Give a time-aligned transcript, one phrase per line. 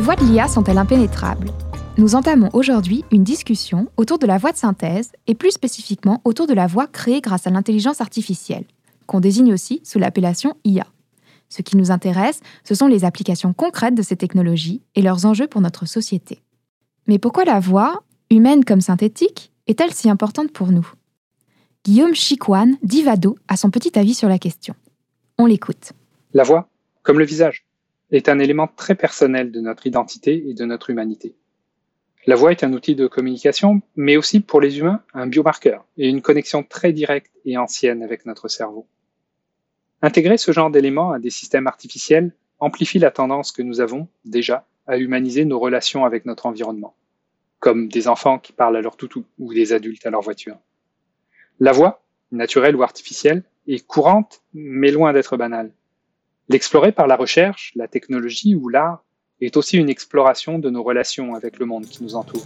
[0.00, 1.50] Les voies de l'IA sont-elles impénétrables?
[1.98, 6.46] Nous entamons aujourd'hui une discussion autour de la voix de synthèse et plus spécifiquement autour
[6.46, 8.64] de la voix créée grâce à l'intelligence artificielle,
[9.06, 10.86] qu'on désigne aussi sous l'appellation IA.
[11.50, 15.48] Ce qui nous intéresse, ce sont les applications concrètes de ces technologies et leurs enjeux
[15.48, 16.40] pour notre société.
[17.06, 20.90] Mais pourquoi la voix, humaine comme synthétique, est-elle si importante pour nous?
[21.84, 24.74] Guillaume Chicoine d'Ivado a son petit avis sur la question.
[25.36, 25.92] On l'écoute.
[26.32, 26.70] La voix,
[27.02, 27.66] comme le visage,
[28.12, 31.34] est un élément très personnel de notre identité et de notre humanité.
[32.26, 36.08] La voix est un outil de communication, mais aussi pour les humains un biomarqueur et
[36.08, 38.86] une connexion très directe et ancienne avec notre cerveau.
[40.02, 44.66] Intégrer ce genre d'éléments à des systèmes artificiels amplifie la tendance que nous avons déjà
[44.86, 46.94] à humaniser nos relations avec notre environnement,
[47.58, 50.58] comme des enfants qui parlent à leur toutou ou des adultes à leur voiture.
[51.58, 52.02] La voix,
[52.32, 55.72] naturelle ou artificielle, est courante, mais loin d'être banale.
[56.52, 59.04] L'explorer par la recherche, la technologie ou l'art
[59.40, 62.44] est aussi une exploration de nos relations avec le monde qui nous entoure.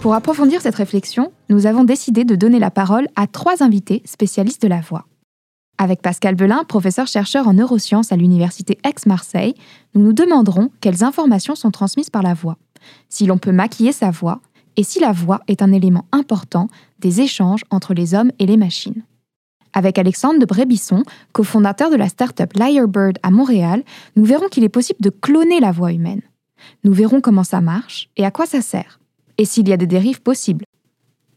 [0.00, 4.60] Pour approfondir cette réflexion, nous avons décidé de donner la parole à trois invités spécialistes
[4.60, 5.06] de la voix.
[5.78, 9.54] Avec Pascal Belin, professeur-chercheur en neurosciences à l'Université Aix-Marseille,
[9.94, 12.56] nous nous demanderons quelles informations sont transmises par la voix,
[13.08, 14.40] si l'on peut maquiller sa voix,
[14.76, 16.66] et si la voix est un élément important
[16.98, 19.04] des échanges entre les hommes et les machines.
[19.74, 23.82] Avec Alexandre de Brébisson, cofondateur de la start-up Lyrebird à Montréal,
[24.16, 26.22] nous verrons qu'il est possible de cloner la voix humaine.
[26.84, 28.98] Nous verrons comment ça marche et à quoi ça sert
[29.38, 30.64] et s'il y a des dérives possibles.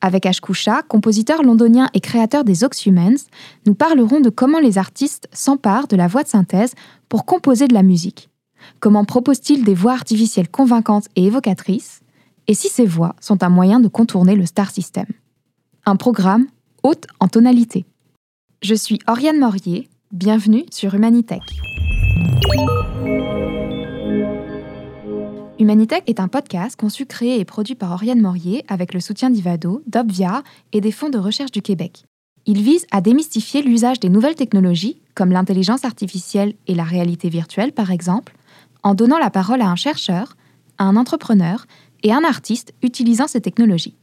[0.02, 0.40] Avec Ash
[0.88, 3.18] compositeur londonien et créateur des Oxhumans,
[3.66, 6.76] nous parlerons de comment les artistes s'emparent de la voix de synthèse
[7.10, 8.30] pour composer de la musique.
[8.80, 12.02] Comment proposent-ils des voix artificielles convaincantes et évocatrices?
[12.48, 15.06] Et si ces voix sont un moyen de contourner le star system?
[15.86, 16.46] Un programme
[16.84, 17.86] haute en tonalité.
[18.68, 21.44] Je suis Oriane Morier, bienvenue sur Humanitech.
[25.60, 29.84] Humanitech est un podcast conçu, créé et produit par Oriane Morier avec le soutien d'Ivado,
[29.86, 30.42] d'Obvia
[30.74, 32.06] et des fonds de recherche du Québec.
[32.48, 37.72] Il vise à démystifier l'usage des nouvelles technologies, comme l'intelligence artificielle et la réalité virtuelle
[37.72, 38.36] par exemple,
[38.82, 40.36] en donnant la parole à un chercheur,
[40.80, 41.68] à un entrepreneur
[42.02, 43.96] et à un artiste utilisant ces technologies.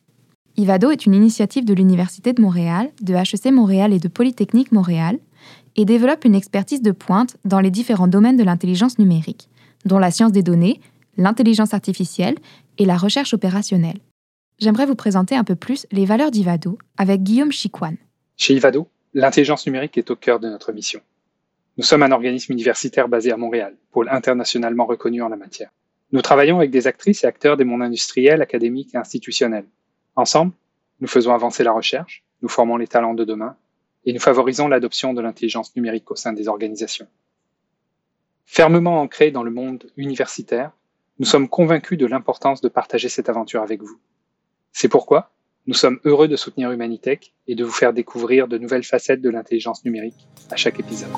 [0.56, 5.18] Ivado est une initiative de l'Université de Montréal, de HEC Montréal et de Polytechnique Montréal,
[5.76, 9.48] et développe une expertise de pointe dans les différents domaines de l'intelligence numérique,
[9.86, 10.80] dont la science des données,
[11.16, 12.36] l'intelligence artificielle
[12.76, 13.98] et la recherche opérationnelle.
[14.58, 17.96] J'aimerais vous présenter un peu plus les valeurs d'Ivado avec Guillaume Chicoine.
[18.36, 21.00] Chez Ivado, l'intelligence numérique est au cœur de notre mission.
[21.78, 25.70] Nous sommes un organisme universitaire basé à Montréal, pôle internationalement reconnu en la matière.
[26.12, 29.64] Nous travaillons avec des actrices et acteurs des mondes industriels, académiques et institutionnels.
[30.14, 30.52] Ensemble,
[31.00, 33.56] nous faisons avancer la recherche, nous formons les talents de demain
[34.04, 37.06] et nous favorisons l'adoption de l'intelligence numérique au sein des organisations.
[38.44, 40.72] Fermement ancrés dans le monde universitaire,
[41.18, 43.98] nous sommes convaincus de l'importance de partager cette aventure avec vous.
[44.72, 45.30] C'est pourquoi
[45.66, 49.30] nous sommes heureux de soutenir Humanitech et de vous faire découvrir de nouvelles facettes de
[49.30, 51.08] l'intelligence numérique à chaque épisode.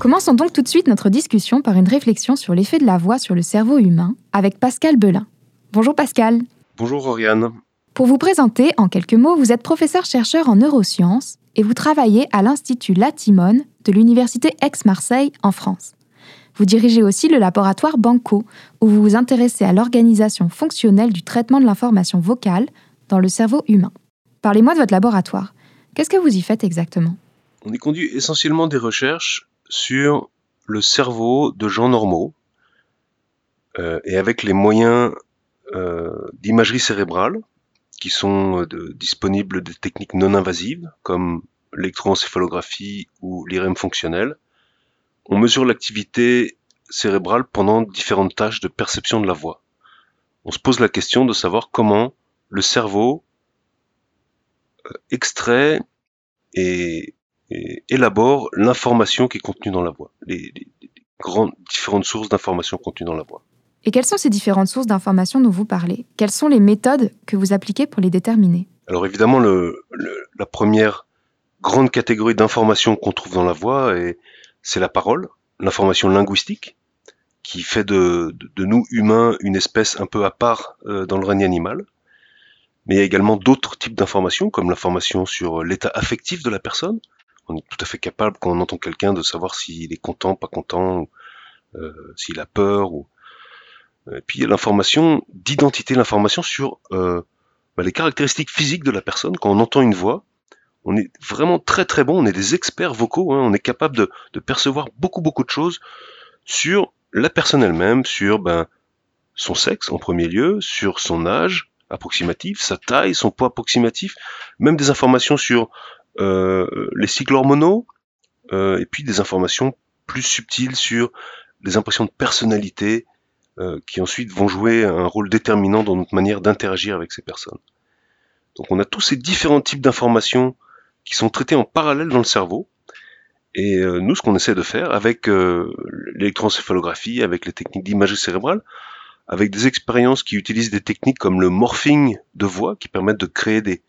[0.00, 3.18] Commençons donc tout de suite notre discussion par une réflexion sur l'effet de la voix
[3.18, 5.26] sur le cerveau humain avec Pascal Belin.
[5.74, 6.38] Bonjour Pascal.
[6.76, 7.50] Bonjour Oriane.
[7.94, 12.42] Pour vous présenter, en quelques mots, vous êtes professeur-chercheur en neurosciences et vous travaillez à
[12.42, 15.94] l'Institut Latimone de l'Université Aix-Marseille en France.
[16.54, 18.44] Vous dirigez aussi le laboratoire Banco,
[18.80, 22.68] où vous vous intéressez à l'organisation fonctionnelle du traitement de l'information vocale
[23.08, 23.90] dans le cerveau humain.
[24.42, 25.54] Parlez-moi de votre laboratoire.
[25.96, 27.16] Qu'est-ce que vous y faites exactement?
[27.64, 30.30] On y conduit essentiellement des recherches sur
[30.66, 32.32] le cerveau de gens normaux
[33.80, 35.10] euh, et avec les moyens
[36.34, 37.40] d'imagerie cérébrale
[38.00, 41.42] qui sont euh, disponibles des techniques non invasives comme
[41.74, 44.36] l'électroencéphalographie ou l'IRM fonctionnel
[45.26, 46.58] on mesure l'activité
[46.90, 49.62] cérébrale pendant différentes tâches de perception de la voix.
[50.44, 52.14] On se pose la question de savoir comment
[52.50, 53.24] le cerveau
[54.86, 55.80] euh, extrait
[56.52, 57.14] et,
[57.88, 60.52] élabore l'information qui est contenue dans la voix, les,
[61.20, 63.44] grandes différentes sources d'informations contenues dans la voix.
[63.84, 66.06] Et quelles sont ces différentes sources d'informations dont vous parlez?
[66.16, 68.66] Quelles sont les méthodes que vous appliquez pour les déterminer?
[68.88, 71.06] Alors évidemment, la première
[71.60, 74.18] grande catégorie d'informations qu'on trouve dans la voix est
[74.62, 75.28] c'est la parole,
[75.60, 76.76] l'information linguistique,
[77.42, 81.44] qui fait de, nous humains une espèce un peu à part euh, dans le règne
[81.44, 81.84] animal.
[82.86, 86.58] Mais il y a également d'autres types d'informations, comme l'information sur l'état affectif de la
[86.58, 87.00] personne.
[87.48, 90.34] On est tout à fait capable, quand on entend quelqu'un, de savoir s'il est content,
[90.34, 91.08] pas content,
[91.74, 92.92] euh, s'il a peur.
[92.92, 93.06] Ou...
[94.12, 97.22] Et puis y a l'information d'identité, l'information sur euh,
[97.76, 99.36] bah, les caractéristiques physiques de la personne.
[99.36, 100.24] Quand on entend une voix,
[100.84, 103.40] on est vraiment très très bon, on est des experts vocaux, hein.
[103.40, 105.80] on est capable de, de, percevoir beaucoup beaucoup de choses
[106.44, 108.66] sur la personne elle-même, sur ben,
[109.34, 114.14] son sexe en premier lieu, sur son âge approximatif, sa taille, son poids approximatif,
[114.58, 115.70] même des informations sur
[116.20, 117.86] euh, les cycles hormonaux,
[118.52, 119.74] euh, et puis des informations
[120.06, 121.10] plus subtiles sur
[121.62, 123.06] les impressions de personnalité,
[123.60, 127.58] euh, qui ensuite vont jouer un rôle déterminant dans notre manière d'interagir avec ces personnes.
[128.56, 130.56] Donc on a tous ces différents types d'informations
[131.04, 132.68] qui sont traités en parallèle dans le cerveau.
[133.54, 135.72] Et euh, nous, ce qu'on essaie de faire avec euh,
[136.16, 138.60] l'électroencéphalographie, avec les techniques d'imagerie cérébrale,
[139.28, 143.26] avec des expériences qui utilisent des techniques comme le morphing de voix, qui permettent de
[143.26, 143.82] créer des,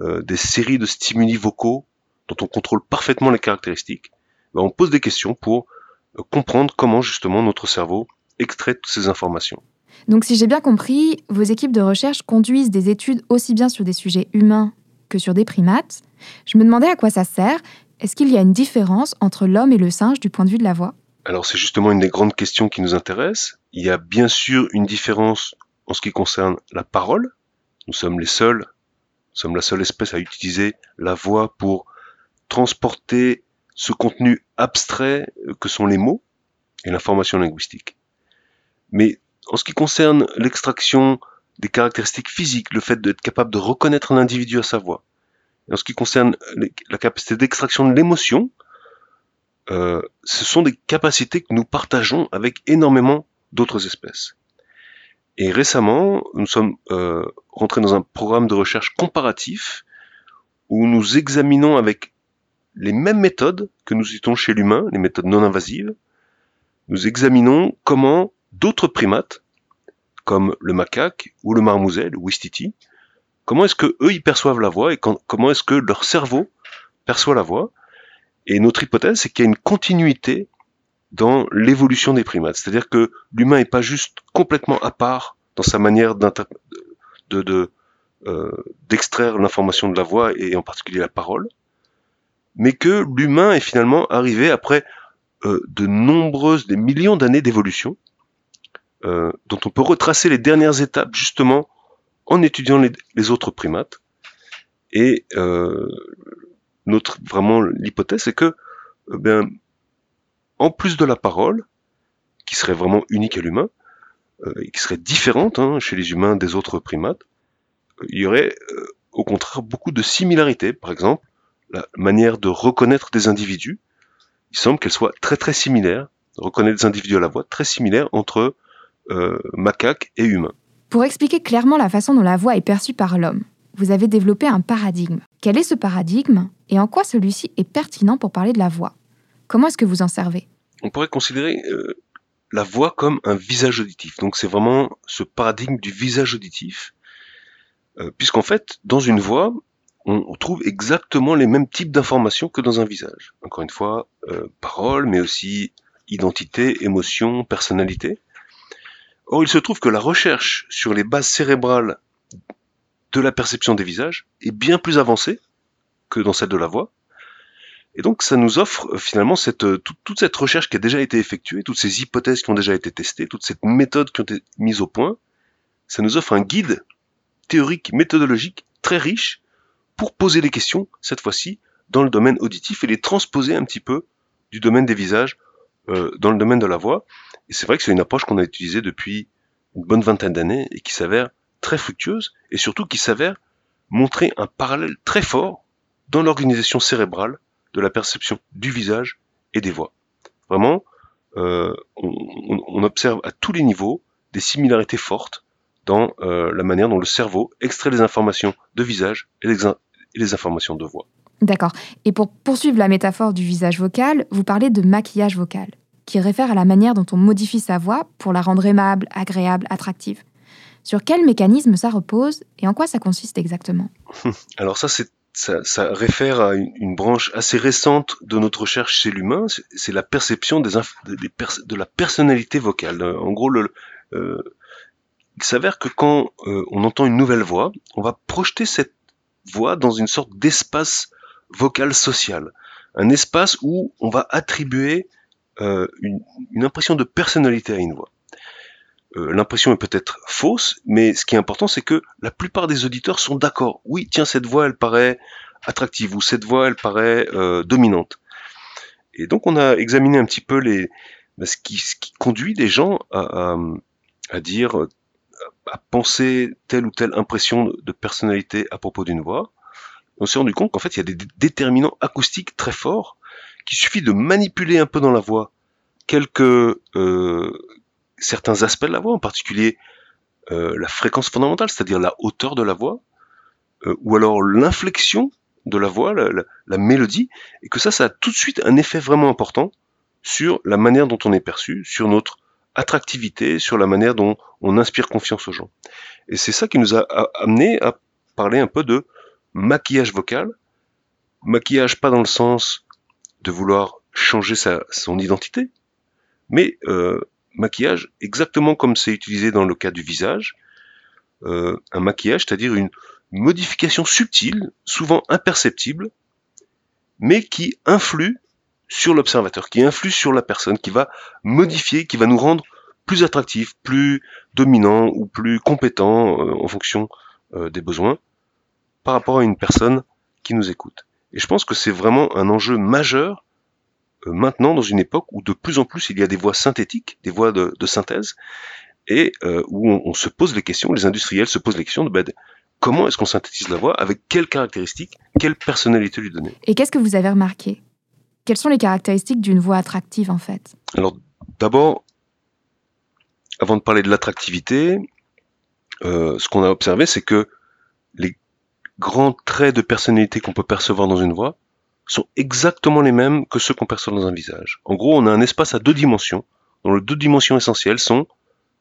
[0.00, 1.86] des séries de stimuli vocaux
[2.26, 4.10] dont on contrôle parfaitement les caractéristiques,
[4.54, 5.66] ben, on pose des questions pour
[6.30, 9.62] comprendre comment justement notre cerveau extrait toutes ces informations.
[10.06, 13.84] Donc si j'ai bien compris, vos équipes de recherche conduisent des études aussi bien sur
[13.84, 14.72] des sujets humains
[15.08, 16.02] que sur des primates.
[16.46, 17.60] Je me demandais à quoi ça sert.
[18.00, 20.58] Est-ce qu'il y a une différence entre l'homme et le singe du point de vue
[20.58, 20.94] de la voix?
[21.24, 23.58] Alors c'est justement une des grandes questions qui nous intéresse.
[23.72, 25.54] Il y a bien sûr une différence
[25.86, 27.32] en ce qui concerne la parole.
[27.86, 31.86] Nous sommes les seuls, nous sommes la seule espèce à utiliser la voix pour
[32.48, 33.44] transporter
[33.74, 35.26] ce contenu abstrait
[35.60, 36.22] que sont les mots
[36.84, 37.97] et l'information linguistique.
[38.90, 41.20] Mais en ce qui concerne l'extraction
[41.58, 45.04] des caractéristiques physiques, le fait d'être capable de reconnaître un individu à sa voix.
[45.70, 46.36] en ce qui concerne
[46.88, 48.50] la capacité d'extraction de l'émotion,
[49.70, 54.36] euh, ce sont des capacités que nous partageons avec énormément d'autres espèces.
[55.36, 59.84] Et récemment, nous sommes euh, rentrés dans un programme de recherche comparatif
[60.68, 62.12] où nous examinons avec
[62.74, 65.94] les mêmes méthodes que nous utilisons chez l'humain, les méthodes non invasives,
[66.88, 69.42] nous examinons comment d'autres primates
[70.24, 72.74] comme le macaque ou le marmouset, le wistiti,
[73.44, 76.50] comment est-ce que eux ils perçoivent la voix et comment est-ce que leur cerveau
[77.06, 77.72] perçoit la voix?
[78.46, 80.48] Et notre hypothèse, c'est qu'il y a une continuité
[81.12, 82.56] dans l'évolution des primates.
[82.56, 86.14] C'est-à-dire que l'humain n'est pas juste complètement à part dans sa manière
[87.32, 87.66] euh,
[88.88, 91.48] d'extraire l'information de la voix et en particulier la parole,
[92.56, 94.84] mais que l'humain est finalement arrivé après
[95.44, 97.96] euh, de nombreuses, des millions d'années d'évolution,
[99.04, 101.68] euh, dont on peut retracer les dernières étapes justement
[102.26, 102.78] en étudiant
[103.14, 104.00] les, autres primates.
[104.92, 105.88] Et euh,
[106.86, 108.46] notre vraiment l'hypothèse c'est que
[109.10, 109.48] euh, ben,
[110.58, 111.64] en plus de la parole,
[112.44, 113.68] qui serait vraiment unique à l'humain,
[114.62, 117.22] et qui serait différente hein, chez les humains des autres primates,
[118.08, 118.54] il y aurait
[119.12, 120.72] au contraire beaucoup de similarités.
[120.72, 121.26] Par exemple,
[121.70, 123.80] la manière de reconnaître des individus,
[124.52, 128.08] il semble qu'elle soit très très similaire, reconnaître des individus à la voix, très similaire
[128.12, 128.54] entre
[129.10, 130.52] euh, macaque et humain.
[130.90, 133.44] Pour expliquer clairement la façon dont la voix est perçue par l'homme,
[133.74, 135.20] vous avez développé un paradigme.
[135.40, 138.94] Quel est ce paradigme et en quoi celui-ci est pertinent pour parler de la voix?
[139.46, 140.48] Comment est-ce que vous en servez?
[140.82, 141.94] On pourrait considérer euh,
[142.52, 144.16] la voix comme un visage auditif.
[144.18, 146.94] Donc c'est vraiment ce paradigme du visage auditif,
[147.98, 149.54] euh, puisqu'en fait, dans une voix,
[150.10, 153.34] on trouve exactement les mêmes types d'informations que dans un visage.
[153.42, 154.08] Encore une fois,
[154.62, 155.74] parole, mais aussi
[156.08, 158.18] identité, émotion, personnalité.
[159.28, 161.98] Or, il se trouve que la recherche sur les bases cérébrales
[163.12, 165.38] de la perception des visages est bien plus avancée
[166.08, 166.90] que dans celle de la voix.
[167.94, 171.18] Et donc, ça nous offre euh, finalement euh, toute, cette recherche qui a déjà été
[171.18, 174.42] effectuée, toutes ces hypothèses qui ont déjà été testées, toutes ces méthodes qui ont été
[174.56, 175.16] mises au point,
[175.88, 176.84] ça nous offre un guide
[177.48, 179.42] théorique, méthodologique très riche
[179.96, 181.58] pour poser les questions, cette fois-ci,
[181.90, 184.04] dans le domaine auditif et les transposer un petit peu
[184.52, 185.36] du domaine des visages
[185.88, 187.04] euh, dans le domaine de la voix.
[187.48, 189.28] Et c'est vrai que c'est une approche qu'on a utilisée depuis
[189.74, 193.40] une bonne vingtaine d'années et qui s'avère très fructueuse et surtout qui s'avère
[193.90, 195.64] montrer un parallèle très fort
[196.08, 197.38] dans l'organisation cérébrale
[197.74, 199.18] de la perception du visage
[199.54, 199.92] et des voix.
[200.48, 200.84] Vraiment,
[201.36, 204.02] euh, on, observe à tous les niveaux
[204.32, 205.44] des similarités fortes
[205.84, 209.48] dans euh, la manière dont le cerveau extrait les informations de visage et
[210.14, 211.06] les informations de voix.
[211.40, 211.72] D'accord.
[212.04, 215.68] Et pour poursuivre la métaphore du visage vocal, vous parlez de maquillage vocal
[216.08, 219.66] qui réfère à la manière dont on modifie sa voix pour la rendre aimable, agréable,
[219.68, 220.22] attractive.
[220.82, 223.90] Sur quel mécanisme ça repose et en quoi ça consiste exactement?
[224.56, 229.46] Alors ça, c'est ça, réfère à une, branche assez récente de notre recherche chez l'humain,
[229.76, 233.02] c'est la perception de la personnalité vocale.
[233.02, 234.42] En gros, euh,
[235.36, 238.94] il s'avère que quand euh, on entend une nouvelle voix, on va projeter cette
[239.52, 241.10] voix dans une sorte d'espace
[241.50, 242.50] vocal social,
[242.96, 245.06] un espace où on va attribuer
[245.60, 248.10] euh, une, impression de personnalité à une voix.
[249.16, 252.84] Euh, l'impression est peut-être fausse, mais ce qui est important, c'est que la plupart des
[252.84, 253.80] auditeurs sont d'accord.
[253.84, 255.18] Oui, tiens, cette voix, elle paraît
[255.64, 258.20] attractive, où cette voix, elle paraît euh, dominante.
[259.14, 260.88] Et donc on a examiné un petit peu les,
[261.38, 263.56] bah, ce, qui, ce qui conduit les gens à,
[264.30, 264.76] à, dire,
[265.66, 269.52] à penser telle ou telle impression de personnalité à propos d'une voix.
[270.18, 273.17] On s'est rendu compte qu'en fait, il y a des déterminants acoustiques très forts,
[273.68, 275.52] qu'il suffit de manipuler un peu dans la voix
[276.06, 276.40] quelques
[276.96, 277.52] euh,
[278.16, 279.78] certains aspects de la voix, en particulier
[280.50, 283.00] euh, la fréquence fondamentale, c'est-à-dire la hauteur de la voix,
[283.86, 285.30] euh, ou alors l'inflexion
[285.66, 287.28] de la voix, la, mélodie,
[287.62, 289.70] et que ça, ça a tout de suite un effet vraiment important
[290.22, 292.38] sur la manière dont on est perçu, sur notre
[292.74, 295.70] attractivité, sur la manière dont on inspire confiance aux gens.
[296.28, 297.98] Et c'est ça qui nous a amené à
[298.34, 299.06] parler un peu de
[299.52, 300.48] maquillage vocal.
[301.42, 302.86] Maquillage pas dans le sens
[303.42, 305.70] de vouloir changer sa, son identité,
[306.50, 307.20] mais euh,
[307.54, 310.54] maquillage exactement comme c'est utilisé dans le cas du visage,
[311.44, 312.90] euh, un maquillage, c'est-à-dire une
[313.30, 316.10] modification subtile, souvent imperceptible,
[317.20, 318.38] mais qui influe
[318.88, 321.10] sur l'observateur, qui influe sur la personne, qui va
[321.44, 322.64] modifier, qui va nous rendre
[323.06, 324.22] plus attractifs, plus
[324.54, 327.08] dominants ou plus compétents euh, en fonction
[327.54, 328.18] des besoins
[329.04, 330.02] par rapport à une personne
[330.42, 331.07] qui nous écoute.
[331.32, 333.44] Et je pense que c'est vraiment un enjeu majeur
[334.26, 336.54] euh, maintenant dans une époque où de plus en plus il y a des voix
[336.54, 338.34] synthétiques, des voix de, synthèse,
[339.06, 342.10] et euh, où on, se pose les questions, les industriels se posent les questions de,
[342.10, 342.24] ben,
[342.80, 346.54] comment est-ce qu'on synthétise la voix, avec quelles caractéristiques, quelle personnalité lui donner?
[346.64, 347.82] Et qu'est-ce que vous avez remarqué?
[348.44, 350.74] Quelles sont les caractéristiques d'une voix attractive en fait?
[350.94, 351.16] Alors
[351.58, 352.04] d'abord,
[353.60, 354.98] avant de parler de l'attractivité,
[356.04, 357.48] euh, ce qu'on a observé, c'est que
[358.14, 358.36] les
[358.98, 361.56] grands traits de personnalité qu'on peut percevoir dans une voix,
[362.06, 364.80] sont exactement les mêmes que ceux qu'on perçoit dans un visage.
[364.84, 366.44] En gros, on a un espace à deux dimensions,
[366.84, 368.26] dont les deux dimensions essentielles sont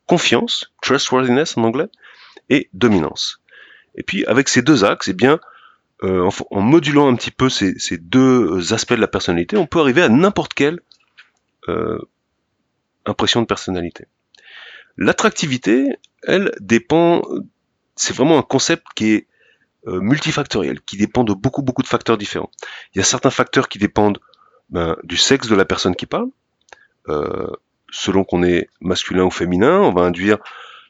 [0.06, 1.90] confiance, trustworthiness en anglais,
[2.50, 3.42] et dominance.
[3.96, 5.40] Et puis, avec ces deux axes, eh bien,
[6.04, 10.02] euh, en, modulant un petit peu ces, deux aspects de la personnalité, on peut arriver
[10.02, 10.80] à n'importe quelle
[11.68, 12.00] euh,
[13.06, 14.06] impression de personnalité.
[14.96, 17.24] L'attractivité, elle, dépend,
[17.96, 19.28] c'est vraiment un concept qui est
[19.88, 22.52] euh, multifactoriel, qui dépend de beaucoup beaucoup de facteurs différents.
[22.94, 24.20] Il y a certains facteurs qui dépendent
[24.70, 26.28] ben, du sexe de la personne qui parle.
[27.08, 27.48] Euh,
[27.90, 30.40] selon qu'on est masculin ou féminin, on va induire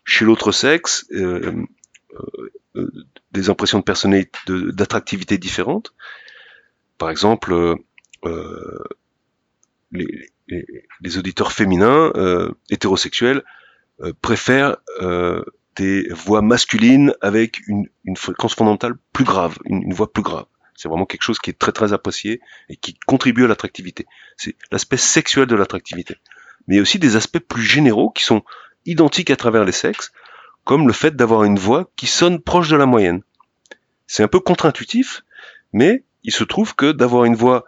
[0.04, 1.64] chez l'autre sexe euh,
[3.32, 5.94] des impressions de personnalité, d'attractivité différentes.
[6.98, 7.76] Par exemple,
[9.92, 12.12] les, les, auditeurs féminins
[12.70, 13.44] hétérosexuels
[14.22, 14.78] préfèrent
[15.78, 20.46] des voix masculines avec une, fréquence fondamentale plus grave, une, voix plus grave.
[20.76, 24.06] C'est vraiment quelque chose qui est très très apprécié et qui contribue à l'attractivité.
[24.38, 26.16] C'est l'aspect sexuel de l'attractivité.
[26.68, 28.44] Mais il y a aussi des aspects plus généraux qui sont
[28.86, 30.12] identiques à travers les sexes,
[30.64, 33.22] comme le fait d'avoir une voix qui sonne proche de la moyenne.
[34.06, 35.24] C'est un peu contre-intuitif,
[35.74, 37.66] mais il se trouve que d'avoir une voix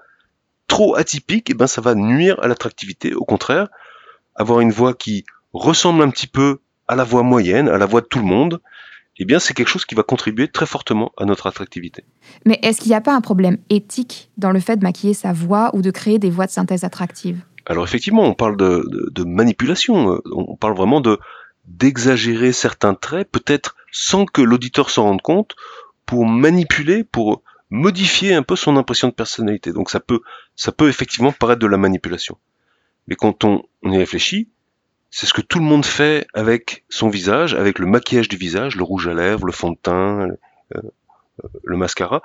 [0.67, 3.13] trop atypique, eh ben ça va nuire à l'attractivité.
[3.13, 3.67] Au contraire,
[4.35, 6.59] avoir une voix qui ressemble un petit peu
[6.89, 8.59] à la voix moyenne, à la voix de tout le monde,
[9.19, 12.03] eh bien c'est quelque chose qui va contribuer très fortement à notre attractivité.
[12.45, 15.31] Mais est-ce qu'il n'y a pas un problème éthique dans le fait de maquiller sa
[15.31, 17.41] voix ou de créer des voix de synthèse attractives?
[17.67, 21.19] Alors effectivement, on parle de, manipulation, euh, on parle vraiment de
[21.67, 25.55] d'exagérer certains traits, peut-être sans que l'auditeur s'en rende compte,
[26.07, 29.71] pour manipuler, pour modifier un peu son impression de personnalité.
[29.71, 30.21] Donc ça peut,
[30.55, 32.39] ça peut effectivement paraître de la manipulation.
[33.07, 34.49] Mais quand on, on y réfléchit,
[35.11, 38.75] c'est ce que tout le monde fait avec son visage, avec le maquillage du visage,
[38.75, 40.27] le rouge à lèvres, le fond de teint,
[40.75, 40.81] euh,
[41.63, 42.21] le mascara.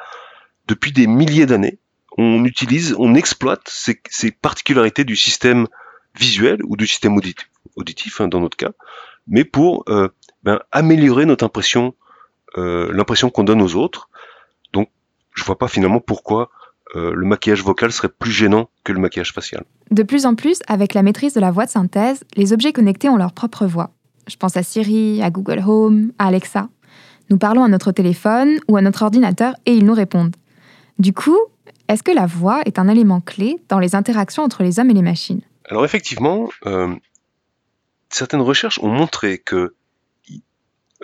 [0.67, 1.79] Depuis des milliers d'années,
[2.17, 5.67] on utilise, on exploite ces, particularités du système
[6.15, 7.19] visuel ou du système
[7.77, 8.73] auditif, hein, dans notre cas,
[9.27, 10.09] mais pour euh,
[10.43, 11.95] ben, améliorer notre impression,
[12.57, 14.11] euh, l'impression qu'on donne aux autres.
[14.73, 14.91] Donc,
[15.33, 16.51] je vois pas finalement pourquoi
[16.95, 19.65] euh, le maquillage vocal serait plus gênant que le maquillage facial.
[19.91, 23.09] De plus en plus, avec la maîtrise de la voix de synthèse, les objets connectés
[23.09, 23.91] ont leur propre voix.
[24.29, 26.69] Je pense à Siri, à Google Home, à Alexa.
[27.31, 30.37] Nous parlons à notre téléphone ou à notre ordinateur et ils nous répondent.
[30.99, 31.39] Du coup,
[31.89, 34.95] est-ce que la voix est un élément clé dans les interactions entre les hommes et
[34.95, 35.43] les machines?
[35.69, 36.95] Alors effectivement, euh,
[38.11, 39.75] certaines recherches ont montré que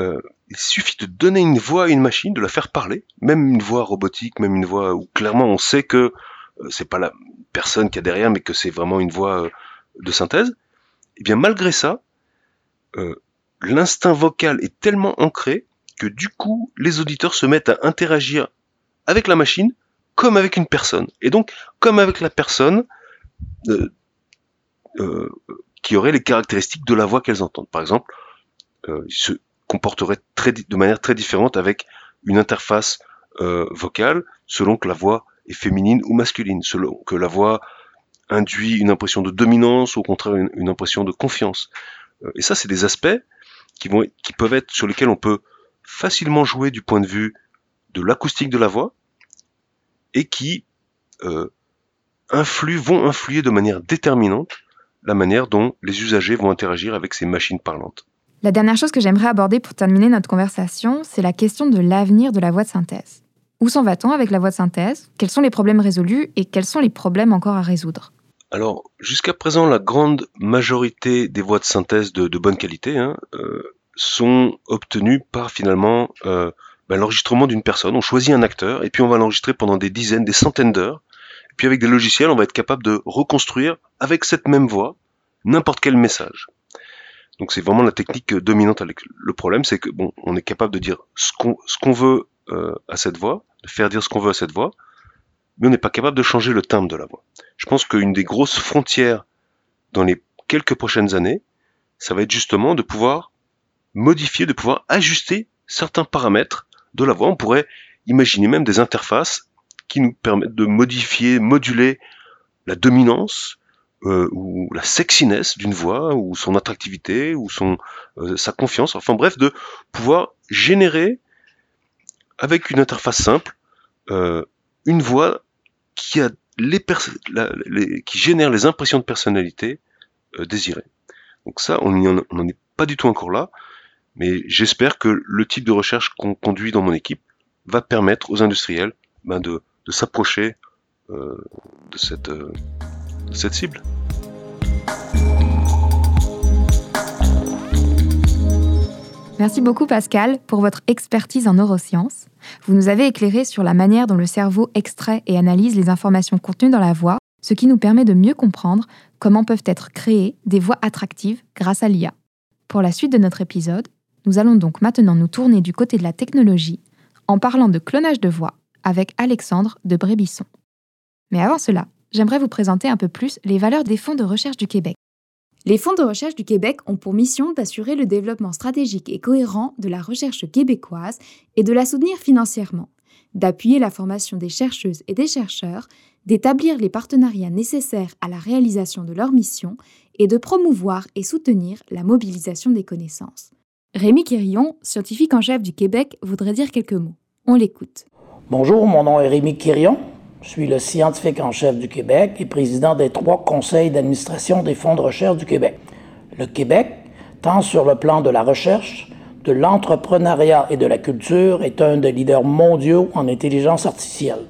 [0.01, 3.47] euh, il suffit de donner une voix à une machine, de la faire parler, même
[3.49, 6.15] une voix robotique, même une voix où clairement on sait que
[6.61, 7.13] euh, c'est pas la
[7.53, 9.51] personne qui est derrière, mais que c'est vraiment une voix euh,
[10.01, 10.49] de synthèse.
[10.49, 12.01] Et eh bien malgré ça,
[13.61, 15.67] l'instinct vocal est tellement ancré
[15.99, 18.49] que du coup les auditeurs se mettent à interagir
[19.07, 19.71] avec la machine
[20.15, 21.09] comme avec une personne.
[21.21, 22.85] Et donc comme avec la personne
[25.83, 27.69] qui aurait les caractéristiques de la voix qu'elles entendent.
[27.69, 28.11] Par exemple,
[29.71, 31.87] comporterait très, de manière très différente avec
[32.25, 32.99] une interface
[33.41, 37.61] euh, vocale selon que la voix est féminine ou masculine, selon que la voix
[38.29, 41.71] induit une impression de dominance ou au contraire une, impression de confiance.
[42.25, 43.17] Euh, et ça, c'est des aspects
[43.79, 45.39] qui, vont, qui peuvent être sur lesquels on peut
[45.85, 47.33] facilement jouer du point de vue
[47.95, 48.93] de l'acoustique de la voix
[50.15, 50.65] et qui
[51.23, 51.49] euh,
[52.29, 54.59] influent, vont influer de manière déterminante
[55.05, 58.10] la manière dont les usagers vont interagir avec ces machines parlantes.
[58.43, 62.33] La dernière chose que j'aimerais aborder pour terminer notre conversation, c'est la question de l'avenir
[62.33, 63.23] de la voix de synthèse.
[63.61, 65.11] Où s'en va-t-on avec la voix de synthèse?
[65.19, 68.15] Quels sont les problèmes résolus et quels sont les problèmes encore à résoudre?
[68.51, 73.75] Alors, jusqu'à présent, la grande majorité des voix de synthèse de, bonne qualité hein, euh,
[73.95, 76.51] sont obtenues par finalement euh,
[76.89, 77.95] ben, l'enregistrement d'une personne.
[77.95, 81.03] On choisit un acteur et puis on va l'enregistrer pendant des dizaines, des centaines d'heures.
[81.59, 84.97] Puis avec des logiciels, on va être capable de reconstruire avec cette même voix
[85.45, 86.47] n'importe quel message.
[87.41, 88.83] Donc c'est vraiment la technique dominante.
[88.83, 92.29] Le problème, c'est que bon, on est capable de dire ce qu'on ce qu'on veut
[92.51, 94.73] euh, à cette voix, de faire dire ce qu'on veut à cette voix,
[95.59, 97.25] mais on n'est pas capable de changer le timbre de la voix.
[97.57, 99.25] Je pense qu'une des grosses frontières
[99.93, 101.43] dans les quelques prochaines années,
[101.97, 103.33] ça va être justement de pouvoir
[103.95, 107.29] modifier, de pouvoir ajuster certains paramètres de la voix.
[107.29, 107.67] On pourrait
[108.07, 109.49] imaginer même des interfaces
[109.89, 112.01] qui nous permettent de modifier, moduler
[112.67, 113.59] la dominance,
[114.07, 117.77] euh, ou la sexiness d'une voix, ou son attractivité, ou son
[118.17, 118.95] euh, sa confiance.
[118.95, 119.53] Enfin bref, de
[119.93, 121.19] pouvoir générer
[122.39, 123.55] avec une interface simple
[124.11, 124.43] euh,
[124.87, 125.45] une voix
[125.97, 126.83] qui a les,
[127.67, 129.81] les, qui génère les impressions de personnalité
[130.39, 130.87] désirées.
[131.45, 133.51] Donc ça, on n'en est pas du tout encore là,
[134.17, 137.21] mais j'espère que le type de recherche qu'on conduit dans mon équipe
[137.67, 140.57] va permettre aux industriels ben, de, de s'approcher
[141.09, 142.31] de cette
[143.33, 143.83] cette cible.
[149.39, 152.27] Merci beaucoup Pascal pour votre expertise en neurosciences.
[152.67, 156.37] Vous nous avez éclairé sur la manière dont le cerveau extrait et analyse les informations
[156.37, 158.87] contenues dans la voix, ce qui nous permet de mieux comprendre
[159.19, 162.13] comment peuvent être créées des voix attractives grâce à l'IA.
[162.69, 163.89] Pour la suite de notre épisode,
[164.27, 166.81] nous allons donc maintenant nous tourner du côté de la technologie
[167.27, 170.45] en parlant de clonage de voix avec Alexandre de Brébisson.
[171.31, 174.57] Mais avant cela, j'aimerais vous présenter un peu plus les valeurs des fonds de recherche
[174.57, 174.95] du Québec.
[175.67, 179.75] Les fonds de recherche du Québec ont pour mission d'assurer le développement stratégique et cohérent
[179.79, 181.19] de la recherche québécoise
[181.57, 182.89] et de la soutenir financièrement,
[183.35, 185.87] d'appuyer la formation des chercheuses et des chercheurs,
[186.25, 189.77] d'établir les partenariats nécessaires à la réalisation de leur mission
[190.19, 193.51] et de promouvoir et soutenir la mobilisation des connaissances.
[193.95, 197.17] Rémi Quirion, scientifique en chef du Québec, voudrait dire quelques mots.
[197.47, 198.07] On l'écoute.
[198.49, 199.99] Bonjour, mon nom est Rémi Quirion.
[200.43, 204.75] Je suis le scientifique en chef du Québec et président des trois conseils d'administration des
[204.75, 205.79] fonds de recherche du Québec.
[206.39, 206.87] Le Québec,
[207.43, 209.11] tant sur le plan de la recherche,
[209.45, 214.47] de l'entrepreneuriat et de la culture, est un des leaders mondiaux en intelligence artificielle.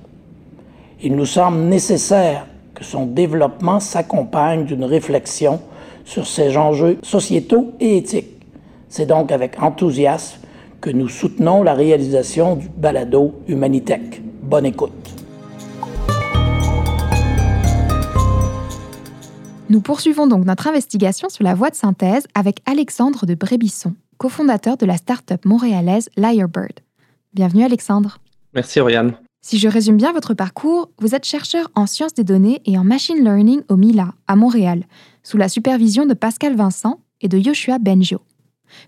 [1.02, 5.60] Il nous semble nécessaire que son développement s'accompagne d'une réflexion
[6.04, 8.40] sur ces enjeux sociétaux et éthiques.
[8.88, 10.38] C'est donc avec enthousiasme
[10.80, 14.22] que nous soutenons la réalisation du balado Humanitech.
[14.42, 15.19] Bonne écoute.
[19.70, 24.76] Nous poursuivons donc notre investigation sur la voix de synthèse avec Alexandre de Brébisson, cofondateur
[24.76, 26.80] de la start-up montréalaise Lyrebird.
[27.34, 28.18] Bienvenue Alexandre.
[28.52, 29.14] Merci Oriane.
[29.42, 32.82] Si je résume bien votre parcours, vous êtes chercheur en sciences des données et en
[32.82, 34.86] machine learning au MILA, à Montréal,
[35.22, 38.22] sous la supervision de Pascal Vincent et de Yoshua Benjo.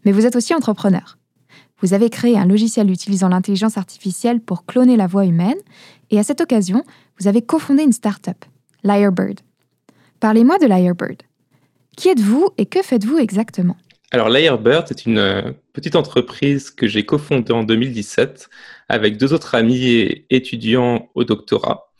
[0.04, 1.16] Mais vous êtes aussi entrepreneur.
[1.80, 5.58] Vous avez créé un logiciel utilisant l'intelligence artificielle pour cloner la voix humaine,
[6.10, 6.82] et à cette occasion,
[7.20, 8.44] vous avez cofondé une start-up,
[8.82, 9.42] Lyrebird.
[10.22, 11.16] Parlez-moi de Lyrebird.
[11.96, 13.76] Qui êtes-vous et que faites-vous exactement?
[14.12, 18.48] Alors, Lyrebird, c'est une euh, petite entreprise que j'ai cofondée en 2017
[18.88, 21.90] avec deux autres amis et étudiants au doctorat.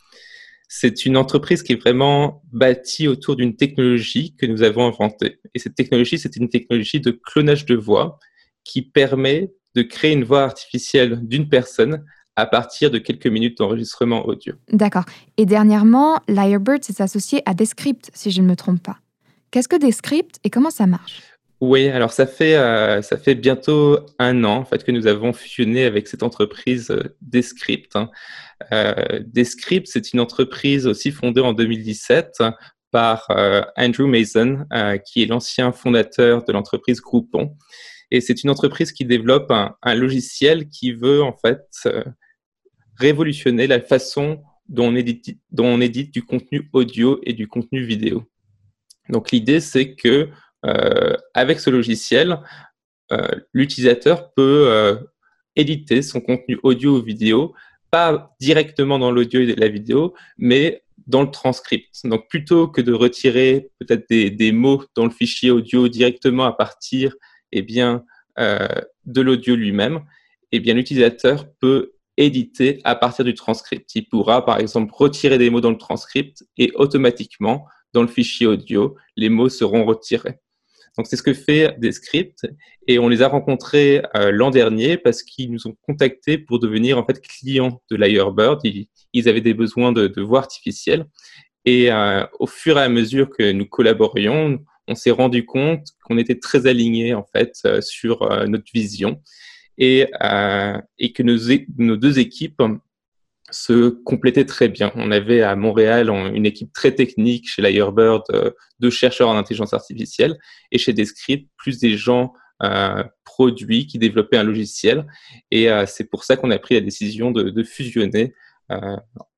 [0.69, 5.39] C'est une entreprise qui est vraiment bâtie autour d'une technologie que nous avons inventée.
[5.53, 8.19] Et cette technologie, c'est une technologie de clonage de voix
[8.63, 12.05] qui permet de créer une voix artificielle d'une personne
[12.35, 14.53] à partir de quelques minutes d'enregistrement audio.
[14.71, 15.05] D'accord.
[15.37, 18.97] Et dernièrement, Lyrebird s'est associé à Descript, si je ne me trompe pas.
[19.51, 21.21] Qu'est-ce que Descript et comment ça marche?
[21.61, 25.31] Oui, alors ça fait, euh, ça fait bientôt un an en fait, que nous avons
[25.31, 27.95] fusionné avec cette entreprise euh, Descript.
[27.95, 28.09] Hein.
[28.73, 32.43] Euh, Descript, c'est une entreprise aussi fondée en 2017
[32.91, 33.27] par
[33.75, 34.67] Andrew Mason,
[35.03, 37.55] qui est l'ancien fondateur de l'entreprise Groupon.
[38.13, 41.65] Et c'est une entreprise qui développe un, logiciel qui veut en fait
[42.95, 48.23] révolutionner la façon dont on, édite, dont on du contenu audio et du contenu vidéo.
[49.09, 50.29] Donc l'idée, c'est que
[50.65, 52.39] euh, avec ce logiciel,
[53.11, 54.95] euh, l'utilisateur peut euh,
[55.55, 57.53] éditer son contenu audio ou vidéo
[57.91, 61.99] pas directement dans l'audio et la vidéo, mais dans le transcript.
[62.05, 67.13] Donc plutôt que de retirer peut-être des, mots dans le fichier audio directement à partir
[67.53, 68.03] eh bien,
[68.39, 68.67] euh,
[69.05, 70.01] de l'audio lui-même,
[70.51, 73.95] eh bien l'utilisateur peut éditer à partir du transcript.
[73.95, 78.47] Il pourra par exemple retirer des mots dans le transcript et automatiquement dans le fichier
[78.47, 80.39] audio, les mots seront retirés.
[80.97, 82.45] Donc c'est ce que fait Descript
[82.87, 86.99] et on les a rencontrés euh, l'an dernier parce qu'ils nous ont contactés pour devenir
[86.99, 88.61] en fait clients de Lyrebird.
[89.13, 91.07] Ils, avaient des besoins de, de voix artificielle
[91.65, 96.17] et euh, au fur et à mesure que nous collaborions, on s'est rendu compte qu'on
[96.17, 99.21] était très alignés en fait euh, sur notre vision
[99.77, 100.05] et,
[100.99, 102.61] et que nos, deux équipes
[103.53, 104.91] se complétaient très bien.
[104.95, 109.73] On avait à Montréal une équipe très technique, chez Lyrebird, euh, de chercheurs en intelligence
[109.73, 110.37] artificielle,
[110.71, 115.05] et chez Descript, plus des gens euh, produits qui développaient un logiciel.
[115.51, 118.33] Et euh, c'est pour ça qu'on a pris la décision de, fusionner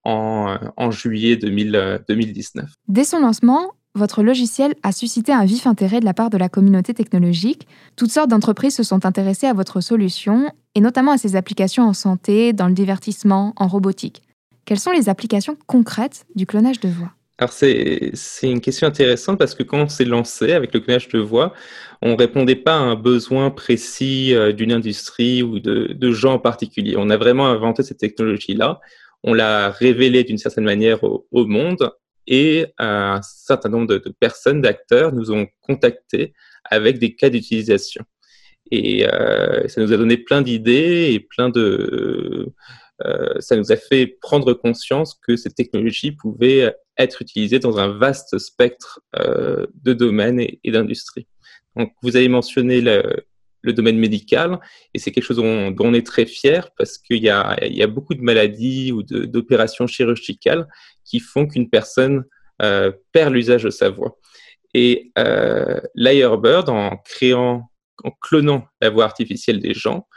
[0.03, 2.69] en, juillet 2019.
[2.87, 6.49] Dès son lancement, votre logiciel a suscité un vif intérêt de la part de la
[6.49, 7.67] communauté technologique.
[7.95, 11.93] Toutes sortes d'entreprises se sont intéressées à votre solution, et notamment à ses applications en
[11.93, 14.21] santé, dans le divertissement, en robotique.
[14.65, 17.11] Quelles sont les applications concrètes du clonage de voix?
[17.37, 21.19] Alors c'est une question intéressante parce que quand on s'est lancé avec le clonage de
[21.19, 21.53] voix,
[22.01, 26.39] on ne répondait pas à un besoin précis euh, d'une industrie ou de, gens en
[26.39, 26.95] particulier.
[26.97, 28.79] On a vraiment inventé cette technologie-là,
[29.23, 31.91] on l'a révélée d'une certaine manière au, monde
[32.27, 36.33] et un certain nombre de, personnes, d'acteurs, nous ont contactés
[36.63, 38.03] avec des cas d'utilisation.
[38.71, 42.51] Et euh, ça nous a donné plein d'idées et plein de...
[43.03, 47.89] Euh, ça nous a fait prendre conscience que cette technologie pouvait être utilisée dans un
[47.89, 51.27] vaste spectre euh, de domaines et, d'industries.
[51.75, 53.25] Donc, vous avez mentionné le,
[53.65, 54.59] le domaine médical,
[54.93, 57.87] et c'est quelque chose dont, on est très fier parce qu'il y a, y a
[57.87, 60.67] beaucoup de maladies ou d'opérations chirurgicales
[61.03, 62.23] qui font qu'une personne
[62.61, 64.17] euh, perd l'usage de sa voix.
[64.73, 65.79] Et euh,
[66.67, 67.69] en créant,
[68.03, 70.07] en clonant la voix artificielle des gens,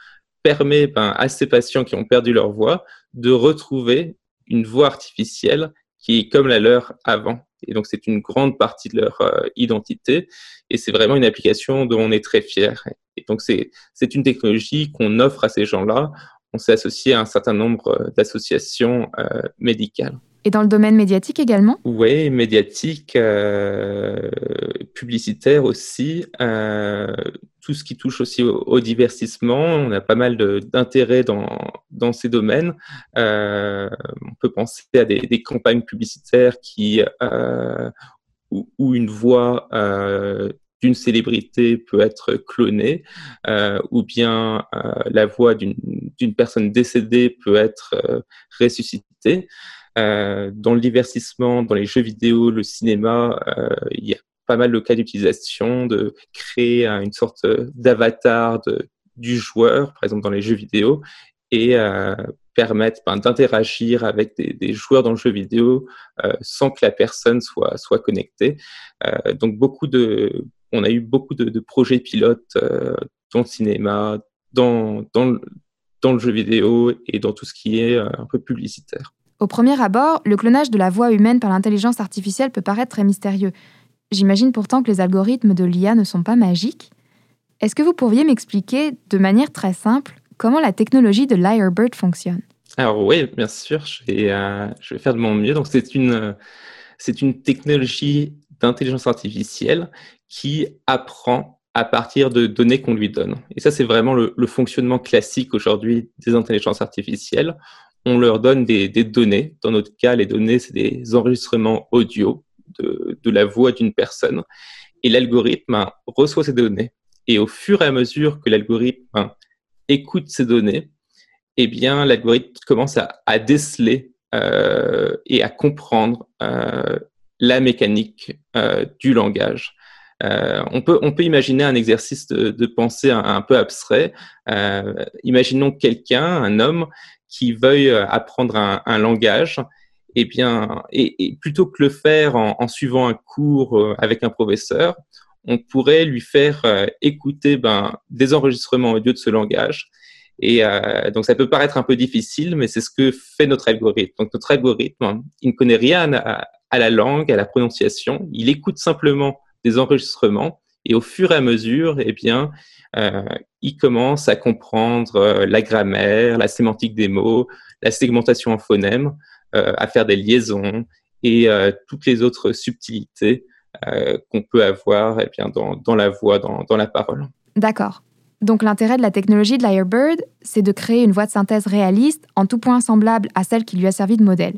[0.43, 2.85] permet ben, à ces patients qui ont perdu leur voix
[3.15, 7.48] de retrouver une voix artificielle qui est comme la leur avant.
[7.67, 10.29] Et donc, c'est une grande partie de leur euh, identité.
[10.71, 12.87] Et c'est vraiment une application dont on est très fier.
[13.17, 13.71] Et donc, c'est
[14.15, 16.13] une technologie qu'on offre à ces gens-là.
[16.53, 20.19] On s'est associé à un certain nombre euh, d'associations euh, médicales.
[20.45, 24.31] Et dans le domaine médiatique également Oui, médiatique, euh,
[24.95, 26.27] publicitaire aussi.
[26.41, 27.13] Euh,
[27.61, 29.63] tout ce qui touche aussi au, divertissement.
[29.63, 30.39] On a pas mal
[30.73, 31.47] d'intérêt dans,
[31.91, 32.75] dans ces domaines.
[33.19, 33.91] Euh,
[34.23, 37.91] on peut penser à des, des campagnes publicitaires qui, euh,
[38.51, 43.03] où, où, une voix euh, d'une célébrité peut être clonée,
[43.49, 48.21] euh, ou bien euh, la voix d'une personne décédée peut être euh,
[48.61, 49.49] ressuscitée.
[49.99, 54.57] Euh, dans le divertissement, dans les jeux vidéo, le cinéma, euh, il y a pas
[54.57, 58.61] mal de cas d'utilisation de créer une sorte d'avatar
[59.17, 61.03] du joueur, par exemple dans les jeux vidéo,
[61.51, 62.15] et euh,
[62.55, 65.87] permettre ben, d'interagir avec des, joueurs dans le jeu vidéo
[66.41, 68.57] sans que la personne soit, connectée.
[69.35, 72.57] donc beaucoup de, on a eu beaucoup de, projets pilotes
[73.33, 74.19] dans le cinéma,
[74.53, 79.13] dans le jeu vidéo et dans tout ce qui est un peu publicitaire.
[79.41, 83.05] Au premier abord, le clonage de la voix humaine par l'intelligence artificielle peut paraître très
[83.05, 83.53] mystérieux.
[84.11, 86.91] J'imagine pourtant que les algorithmes de l'IA ne sont pas magiques.
[87.61, 92.41] Est-ce que vous pourriez m'expliquer, de manière très simple, comment la technologie de Lyrebird fonctionne?
[92.77, 95.55] Alors oui, bien sûr, je vais, euh, je vais faire de mon mieux.
[95.55, 96.35] Donc c'est une,
[96.99, 99.89] c'est une technologie d'intelligence artificielle
[100.29, 103.37] qui apprend à partir de données qu'on lui donne.
[103.55, 107.57] Et ça, c'est vraiment le fonctionnement classique aujourd'hui des intelligences artificielles
[108.09, 109.57] on leur donne des, données.
[109.63, 112.45] Dans notre cas, les données, c'est des enregistrements audio
[112.79, 114.43] de, la voix d'une personne.
[115.03, 116.93] Et l'algorithme reçoit ces données.
[117.27, 119.31] Et au fur et à mesure que l'algorithme
[119.89, 120.91] écoute ces données,
[121.57, 126.99] eh bien, l'algorithme commence à, déceler euh, et à comprendre euh,
[127.41, 129.75] la mécanique euh, du langage.
[130.21, 134.13] on, peut, on peut imaginer un exercice de, pensée un, peu abstrait.
[135.23, 136.87] imaginons quelqu'un, un homme,
[137.29, 139.61] qui veuille euh, apprendre un, langage,
[140.15, 144.97] eh bien, et, plutôt que le faire en, suivant un cours euh, avec un professeur,
[145.45, 149.91] on pourrait lui faire euh, écouter ben, des enregistrements audio de ce langage.
[150.41, 150.63] Et
[151.13, 154.15] donc, ça peut paraître un peu difficile, mais c'est ce que fait notre algorithme.
[154.21, 158.29] Donc, notre algorithme, il ne connaît rien à la langue, à la prononciation.
[158.33, 162.51] Il écoute simplement des enregistrements et au fur et à mesure, eh bien,
[162.97, 163.23] euh,
[163.63, 167.47] il commence à comprendre euh, la grammaire, la sémantique des mots,
[167.83, 169.13] la segmentation en phonèmes,
[169.53, 170.85] à faire des liaisons
[171.23, 171.49] et
[171.87, 173.47] toutes les autres subtilités
[174.31, 177.29] qu'on peut avoir eh bien, dans, la voix, dans, la parole.
[177.57, 178.03] D'accord.
[178.43, 182.27] Donc l'intérêt de la technologie de Lyrebird, c'est de créer une voix de synthèse réaliste,
[182.37, 184.57] en tout point semblable à celle qui lui a servi de modèle.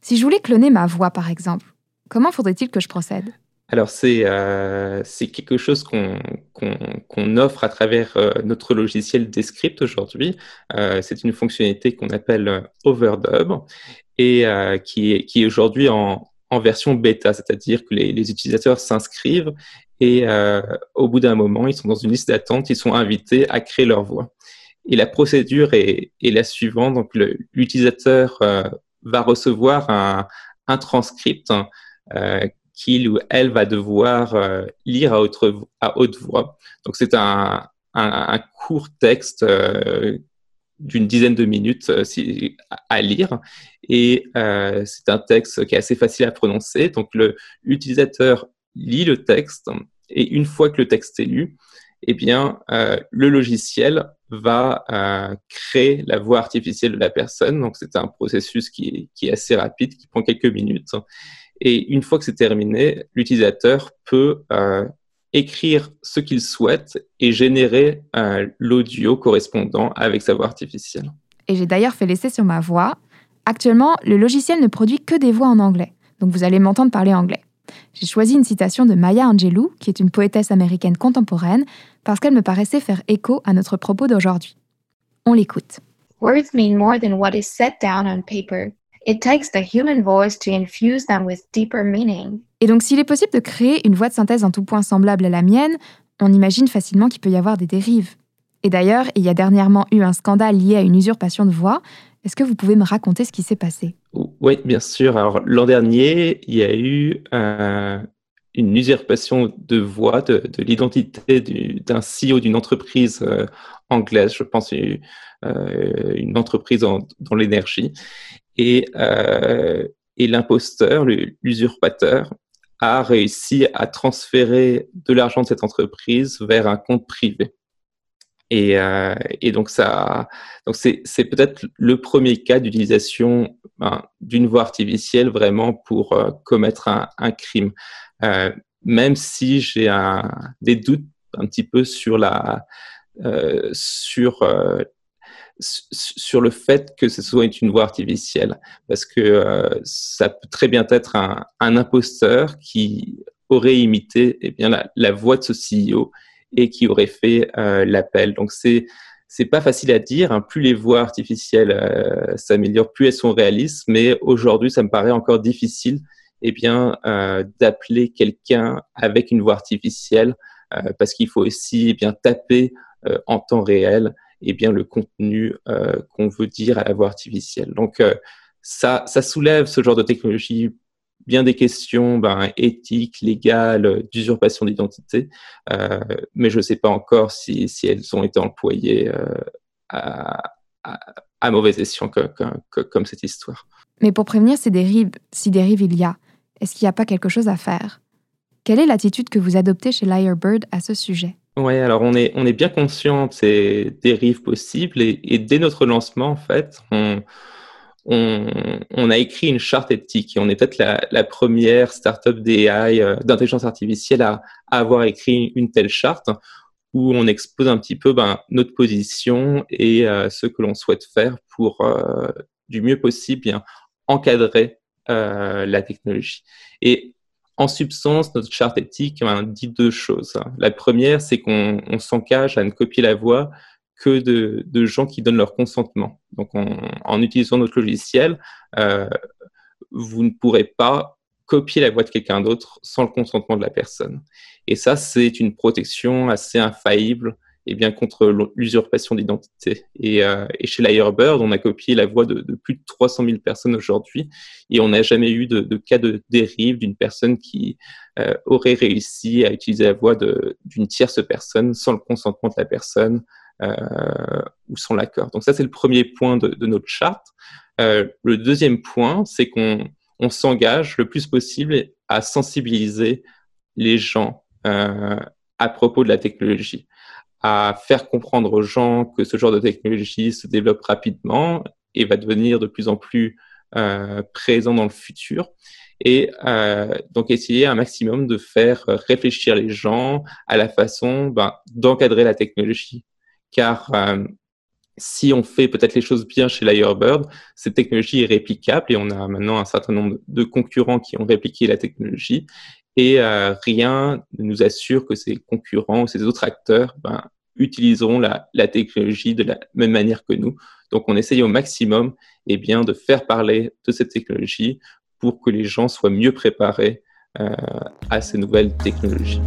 [0.00, 1.66] Si je voulais cloner ma voix, par exemple,
[2.08, 3.32] comment faudrait-il que je procède?
[3.68, 10.36] Alors c'est euh, quelque chose qu'on offre à travers euh, notre logiciel Descript aujourd'hui.
[10.74, 13.52] Euh, c'est une fonctionnalité qu'on appelle euh, Overdub
[14.18, 14.44] et
[14.84, 19.52] qui est, qui est aujourd'hui en, en version bêta, c'est-à-dire que les, utilisateurs s'inscrivent
[19.98, 20.24] et
[20.94, 23.86] au bout d'un moment, ils sont dans une liste d'attente, ils sont invités à créer
[23.86, 24.32] leur voix.
[24.88, 26.94] Et la procédure est, est la suivante.
[26.94, 27.10] Donc,
[27.52, 28.38] l'utilisateur
[29.02, 30.28] va recevoir un,
[30.68, 31.50] un transcript
[32.14, 36.58] euh, qu'il ou elle va devoir euh, lire à haute, voix.
[36.84, 40.18] Donc, c'est un, un, court texte euh,
[40.80, 42.04] d'une dizaine de minutes euh,
[42.90, 43.38] à lire.
[43.88, 46.88] Et c'est un texte qui est assez facile à prononcer.
[46.88, 47.10] Donc,
[47.62, 49.70] l'utilisateur lit le texte
[50.10, 51.56] et une fois que le texte est lu,
[52.06, 54.84] eh bien, le logiciel va
[55.50, 57.60] créer la voix artificielle de la personne.
[57.60, 60.88] Donc, c'est un processus qui est, qui est, assez rapide, qui prend quelques minutes.
[61.64, 64.86] Et une fois que c'est terminé, l'utilisateur peut euh,
[65.32, 71.10] écrire ce qu'il souhaite et générer euh, l'audio correspondant avec sa voix artificielle.
[71.48, 72.98] Et j'ai d'ailleurs fait l'essai sur ma voix.
[73.46, 75.94] Actuellement, le logiciel ne produit que des voix en anglais.
[76.20, 77.42] Donc, vous allez m'entendre parler anglais.
[77.94, 81.64] J'ai choisi une citation de Maya Angelou, qui est une poétesse américaine contemporaine,
[82.04, 84.56] parce qu'elle me paraissait faire écho à notre propos d'aujourd'hui.
[85.26, 85.80] On l'écoute.
[86.20, 88.74] Words mean more than what is set down on paper.
[89.06, 92.40] It takes the human voice to infuse them with deeper meaning.
[92.60, 95.26] Et donc, s'il est possible de créer une voix de synthèse en tout point semblable
[95.26, 95.76] à la mienne,
[96.20, 98.14] on imagine facilement qu'il peut y avoir des dérives.
[98.62, 101.82] Et d'ailleurs, il y a dernièrement eu un scandale lié à une usurpation de voix.
[102.24, 103.94] Est-ce que vous pouvez me raconter ce qui s'est passé?
[104.40, 105.18] Oui, bien sûr.
[105.18, 107.98] Alors, l'an dernier, il y a eu euh,
[108.54, 111.40] une usurpation de voix de, de l'identité
[111.84, 113.46] d'un CEO d'une entreprise euh,
[113.90, 117.92] anglaise, je pense euh, une entreprise en, dans l'énergie.
[118.56, 119.86] Et, euh,
[120.16, 121.04] et l'imposteur,
[121.42, 122.32] l'usurpateur,
[122.80, 127.54] a réussi à transférer de l'argent de cette entreprise vers un compte privé.
[128.50, 130.28] Et, euh, et, donc ça,
[130.66, 136.30] donc c'est, c'est peut-être le premier cas d'utilisation ben, d'une voix artificielle vraiment pour euh,
[136.44, 137.72] commettre un, un crime.
[138.22, 138.52] Euh,
[138.84, 141.06] même si j'ai un, des doutes
[141.38, 142.66] un petit peu sur la,
[143.24, 144.82] euh, sur euh,
[145.60, 150.68] sur le fait que ce soit une voix artificielle, parce que euh, ça peut très
[150.68, 156.10] bien être un, imposteur qui aurait imité eh bien la, voix de ce CEO
[156.56, 158.34] et qui aurait fait euh, l'appel.
[158.34, 158.86] Donc c'est
[159.26, 160.30] c'est pas facile à dire.
[160.30, 160.40] Hein.
[160.40, 163.84] Plus les voix artificielles euh, s'améliorent, plus elles sont réalistes.
[163.88, 166.00] Mais aujourd'hui, ça me paraît encore difficile,
[166.42, 170.34] eh bien, euh, d'appeler quelqu'un avec une voix artificielle,
[170.98, 172.72] parce qu'il faut aussi eh bien taper
[173.28, 174.12] en temps réel,
[174.46, 177.72] eh bien le contenu euh, qu'on veut dire à la voix artificielle.
[177.74, 178.02] Donc
[178.62, 180.70] ça, ça soulève ce genre de technologie
[181.26, 185.28] bien des questions ben, éthiques, légales, d'usurpation d'identité,
[185.72, 186.00] euh,
[186.34, 189.24] mais je ne sais pas encore si, elles ont été employées euh,
[189.88, 190.42] à,
[191.40, 193.66] à, mauvais escient comme cette histoire.
[194.00, 196.16] Mais pour prévenir ces dérives, si dérives il y a,
[196.60, 198.00] est-ce qu'il n'y a pas quelque chose à faire?
[198.64, 201.36] Quelle est l'attitude que vous adoptez chez Lyrebird à ce sujet?
[201.56, 205.58] Oui, alors on est, on est bien conscient de ces dérives possibles et, et dès
[205.58, 207.22] notre lancement, en fait, on,
[208.06, 208.46] on,
[208.90, 213.00] on, a écrit une charte éthique et on est peut-être la, la, première startup d'AI,
[213.00, 216.28] euh, d'intelligence artificielle à, à, avoir écrit une telle charte
[216.94, 221.04] où on expose un petit peu ben, notre position et euh, ce que l'on souhaite
[221.04, 222.28] faire pour euh,
[222.68, 223.62] du mieux possible bien
[224.06, 224.78] encadrer
[225.10, 226.42] euh, la technologie.
[226.80, 227.13] Et
[227.56, 230.34] en substance, notre charte éthique dit deux choses.
[230.58, 233.50] La première, c'est qu'on s'engage à ne copier la voix
[234.00, 236.20] que de, gens qui donnent leur consentement.
[236.32, 238.40] Donc, on, en utilisant notre logiciel,
[238.78, 239.08] euh,
[239.92, 243.70] vous ne pourrez pas copier la voix de quelqu'un d'autre sans le consentement de la
[243.70, 244.22] personne.
[244.66, 247.36] Et ça, c'est une protection assez infaillible
[247.66, 249.84] eh bien contre l'usurpation d'identité.
[249.98, 253.38] Et, euh, et, chez Lyrebird, on a copié la voix de, plus de 300 000
[253.38, 254.28] personnes aujourd'hui
[254.70, 257.78] et on n'a jamais eu de, de, cas de dérive d'une personne qui
[258.18, 262.64] euh, aurait réussi à utiliser la voix d'une tierce personne sans le consentement de la
[262.64, 263.22] personne
[263.62, 265.30] euh, ou sans l'accord.
[265.30, 267.28] Donc ça, c'est le premier point de, de notre charte.
[267.80, 273.22] Euh, le deuxième point, c'est qu'on on, s'engage le plus possible à sensibiliser
[273.76, 275.20] les gens euh,
[275.58, 276.88] à propos de la technologie,
[277.46, 281.62] à faire comprendre aux gens que ce genre de technologie se développe rapidement
[281.94, 283.36] et va devenir de plus en plus
[284.32, 285.50] présent dans le futur.
[286.00, 286.30] Et
[287.10, 292.34] donc essayer un maximum de faire réfléchir les gens à la façon ben, d'encadrer la
[292.34, 293.04] technologie.
[293.50, 293.90] Car
[294.96, 297.26] si on fait peut-être les choses bien chez Lyrebird,
[297.56, 301.26] cette technologie est réplicable et on a maintenant un certain nombre de concurrents qui ont
[301.26, 302.46] répliqué la technologie
[302.96, 307.24] et euh, rien ne nous assure que ces concurrents ou ces autres acteurs ben,
[307.56, 310.56] utiliseront la, technologie de la même manière que nous.
[310.90, 312.14] Donc on essaye au maximum
[312.46, 314.78] eh de faire parler de cette technologie
[315.18, 317.02] pour que les gens soient mieux préparés
[317.40, 317.54] euh,
[318.10, 319.40] à ces nouvelles technologies.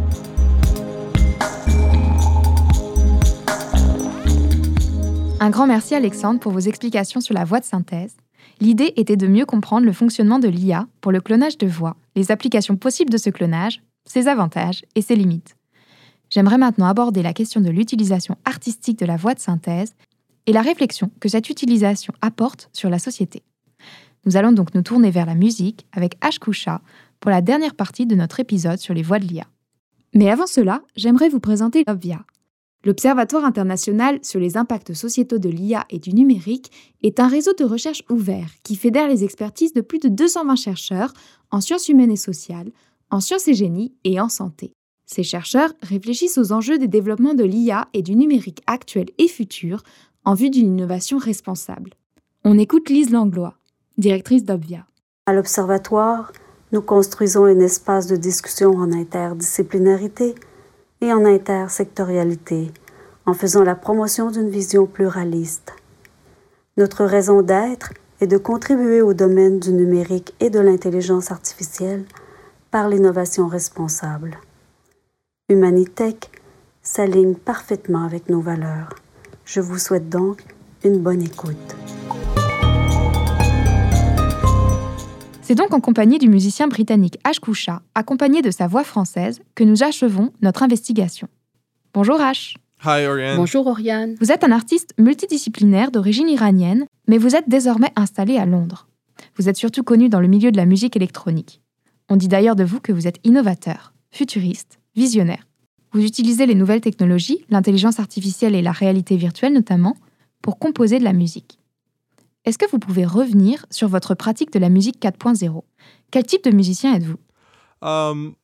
[5.40, 8.16] Un grand merci Alexandre pour vos explications sur la voix de synthèse.
[8.60, 12.32] L'idée était de mieux comprendre le fonctionnement de l'IA pour le clonage de voix, les
[12.32, 15.54] applications possibles de ce clonage, ses avantages et ses limites.
[16.30, 19.94] J'aimerais maintenant aborder la question de l'utilisation artistique de la voix de synthèse
[20.46, 23.42] et la réflexion que cette utilisation apporte sur la société.
[24.24, 26.80] Nous allons donc nous tourner vers la musique avec Ash Kusha
[27.20, 29.46] pour la dernière partie de notre épisode sur les voix de l'IA.
[30.14, 32.24] Mais avant cela, j'aimerais vous présenter Obvia,
[32.84, 36.70] L'Observatoire international sur les impacts sociétaux de l'IA et du numérique
[37.02, 41.12] est un réseau de recherche ouvert qui fédère les expertises de plus de 220 chercheurs
[41.50, 42.70] en sciences humaines et sociales,
[43.10, 44.72] en sciences et génie et en santé.
[45.06, 49.82] Ces chercheurs réfléchissent aux enjeux des développements de l'IA et du numérique actuel et futur
[50.24, 51.94] en vue d'une innovation responsable.
[52.44, 53.56] On écoute Lise Langlois,
[53.96, 54.86] directrice d'Obvia.
[55.26, 56.32] À l'Observatoire,
[56.70, 60.34] nous construisons un espace de discussion en interdisciplinarité
[61.00, 62.72] et en intersectorialité,
[63.26, 65.72] en faisant la promotion d'une vision pluraliste.
[66.76, 72.04] Notre raison d'être est de contribuer au domaine du numérique et de l'intelligence artificielle
[72.70, 74.38] par l'innovation responsable.
[75.48, 76.30] Humanitech
[76.82, 78.94] s'aligne parfaitement avec nos valeurs.
[79.44, 80.42] Je vous souhaite donc
[80.84, 81.76] une bonne écoute.
[85.48, 89.64] C'est donc en compagnie du musicien britannique Ash Kusha, accompagné de sa voix française, que
[89.64, 91.26] nous achevons notre investigation.
[91.94, 92.58] Bonjour Ash.
[92.84, 93.38] Hi Oriane.
[93.38, 94.14] Bonjour Oriane.
[94.20, 98.88] Vous êtes un artiste multidisciplinaire d'origine iranienne, mais vous êtes désormais installé à Londres.
[99.38, 101.62] Vous êtes surtout connu dans le milieu de la musique électronique.
[102.10, 105.46] On dit d'ailleurs de vous que vous êtes innovateur, futuriste, visionnaire.
[105.92, 109.96] Vous utilisez les nouvelles technologies, l'intelligence artificielle et la réalité virtuelle notamment,
[110.42, 111.58] pour composer de la musique.
[112.48, 115.64] Est-ce que vous pouvez revenir sur votre pratique de la musique 4.0
[116.10, 117.18] Quel type de musicien êtes-vous?
[117.82, 118.36] Um,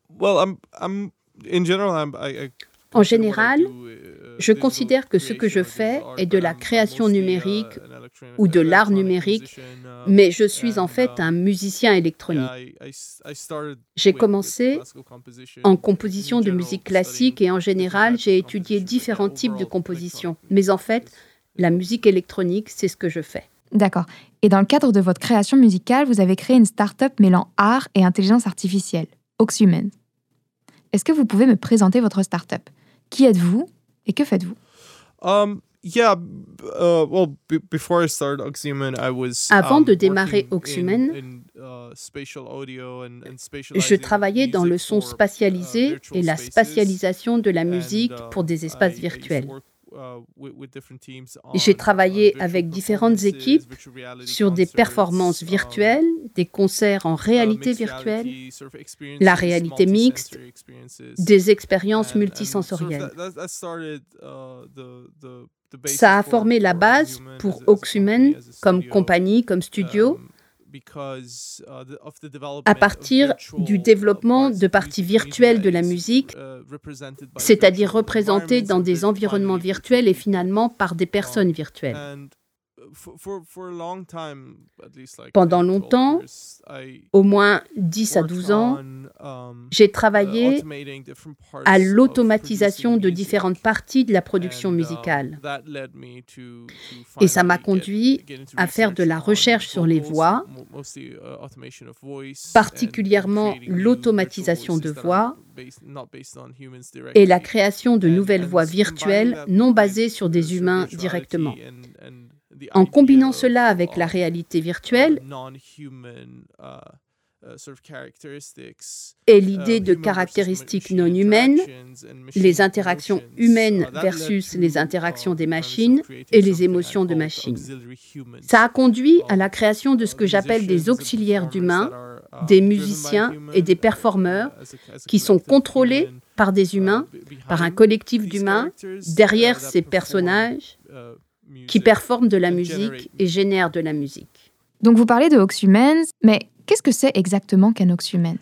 [2.93, 3.67] En général, uh,
[4.39, 8.61] je considère que ce que je fais est de la création numérique uh, ou de
[8.61, 9.63] l'art numérique, uh,
[10.07, 12.77] mais je suis en fait un musicien électronique.
[13.97, 14.81] J'ai commencé
[15.63, 20.37] en composition de musique classique et en général, j'ai étudié différents types de composition.
[20.51, 21.11] Mais en fait,
[21.57, 23.45] la musique électronique, c'est ce que je fais.
[23.75, 24.07] D'accord.
[24.43, 27.89] Et dans le cadre de votre création musicale, vous avez créé une start-up mêlant art
[27.95, 29.07] et intelligence artificielle,
[29.39, 29.91] Oxhuman.
[30.93, 32.71] Est-ce que vous pouvez me présenter votre start-up?
[33.11, 33.69] Qui êtes-vous
[34.07, 34.55] et que faites-vous?
[35.23, 35.61] Um,
[39.51, 41.11] Avant de démarrer Oxhuman,
[41.57, 41.61] uh,
[41.95, 48.45] je travaillais dans le son uh, spatialisé et la spatialisation de la musique uh, pour
[48.45, 49.49] des espaces virtuels.
[51.55, 53.63] J'ai travaillé avec différentes équipes
[54.25, 56.05] sur des performances um, virtuelles,
[56.35, 58.27] des concerts en réalité uh, virtuelle,
[59.21, 60.39] la réalité mixte,
[61.19, 63.11] des expériences uh, multisensorielles.
[63.17, 63.89] Uh,
[65.87, 70.34] Ça a formé la base pour Oxhuman comme compagnie, comme studio, um, Uh,
[72.65, 76.65] à partir du développement de parties virtuelles de la musique, uh,
[77.37, 81.97] c'est-à-dire représentées dans des environnements virtuels et finalement par des personnes virtuelles.
[85.33, 86.21] Pendant longtemps,
[87.13, 88.79] au moins 10 à 12 ans,
[89.21, 90.63] um, j'ai travaillé
[91.65, 95.41] à l'automatisation de différentes parties de la production um, musicale.
[97.21, 98.25] Et ça m'a conduit
[98.57, 100.45] à faire de la recherche sur les voix,
[100.97, 105.37] uh, particulièrement l'automatisation de voix
[107.15, 111.55] et la création de nouvelles voix virtuelles non basées sur des humains directement.
[112.73, 115.21] En combinant cela avec la réalité virtuelle
[119.27, 121.59] et l'idée de caractéristiques non humaines,
[122.35, 126.03] les interactions humaines versus les interactions des machines
[126.33, 127.59] et les émotions de machines.
[128.41, 131.91] Ça a conduit à la création de ce que j'appelle des auxiliaires d'humains,
[132.49, 134.51] des musiciens et des performeurs
[135.07, 137.07] qui sont contrôlés par des humains,
[137.49, 138.71] par un collectif d'humains,
[139.17, 140.79] derrière ces personnages
[141.67, 144.53] qui performent de la musique et génèrent de la musique.
[144.81, 148.39] Donc vous parlez de Oxhumans, mais qu'est-ce que c'est exactement qu'un Oxhumans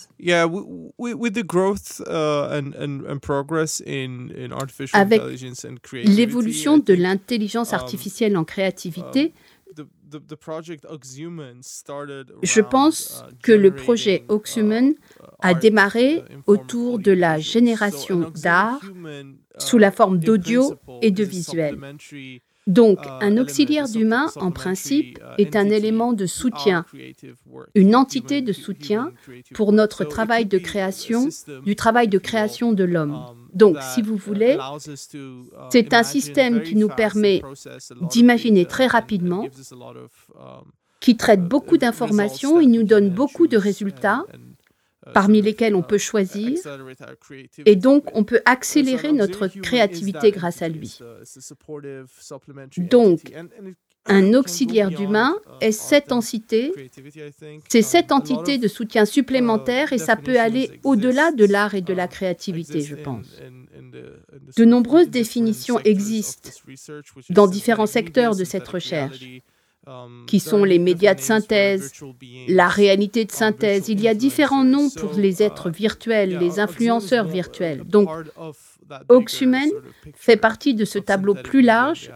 [4.92, 5.22] Avec
[6.05, 9.32] l'évolution de l'intelligence artificielle en créativité,
[12.42, 14.94] je pense uh, que le projet uh, Oxhuman
[15.40, 18.80] a démarré uh, autour de la génération d'art
[19.59, 21.78] sous la forme d'audio et de visuel.
[22.66, 26.84] Donc, un auxiliaire d'humain, en principe, est un élément de soutien,
[27.74, 29.12] une entité de soutien
[29.54, 31.28] pour notre travail de création,
[31.64, 33.18] du travail de création de l'homme.
[33.52, 34.58] Donc, si vous voulez,
[35.70, 37.42] c'est un système qui nous permet
[38.10, 39.46] d'imaginer très rapidement,
[41.00, 44.24] qui traite beaucoup d'informations, il nous donne beaucoup de résultats
[45.14, 46.58] parmi lesquels on peut choisir,
[47.66, 50.98] et donc on peut accélérer notre créativité grâce à lui.
[52.76, 53.32] Donc,
[54.06, 56.72] un auxiliaire d'humain est cette entité,
[57.68, 61.92] c'est cette entité de soutien supplémentaire et ça peut aller au-delà de l'art et de
[61.92, 63.26] la créativité, je pense.
[64.56, 66.50] De nombreuses définitions existent
[67.30, 69.20] dans différents secteurs de cette recherche
[70.26, 71.93] qui sont les médias de synthèse,
[72.49, 73.89] la réalité de synthèse.
[73.89, 77.85] Il y a différents noms pour les êtres virtuels, les influenceurs virtuels.
[77.85, 78.09] Donc,
[79.09, 79.68] Oxhuman
[80.14, 82.12] fait partie de ce tableau plus large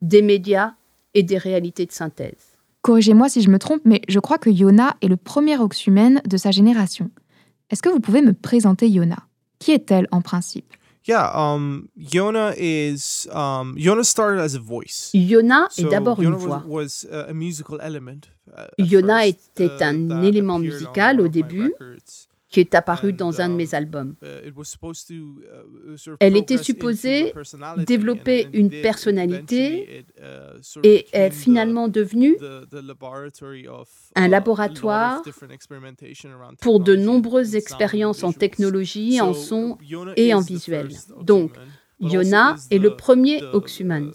[0.00, 0.74] des médias
[1.14, 2.56] et des réalités de synthèse.
[2.82, 6.36] Corrigez-moi si je me trompe, mais je crois que Yona est le premier Oxhuman de
[6.38, 7.10] sa génération.
[7.68, 9.18] Est-ce que vous pouvez me présenter Yona?
[9.58, 10.72] Qui est-elle en principe?
[11.04, 15.10] Yeah, um, Yona is um, Yona started as a voice.
[15.14, 16.62] Yona est d'abord une voix.
[16.66, 21.72] Was, uh, a musical element, uh, Yona était uh, un élément musical au début
[22.50, 24.16] qui est apparue dans un de mes albums.
[24.22, 27.32] Uh, uh, Elle était supposée
[27.86, 32.36] développer une personnalité uh, et est finalement devenue
[34.16, 35.22] un laboratoire
[36.60, 39.78] pour de nombreuses expériences en technologie, en son
[40.16, 40.88] et en visuel.
[41.22, 41.52] Donc,
[42.00, 44.10] Yona est le premier Oxhuman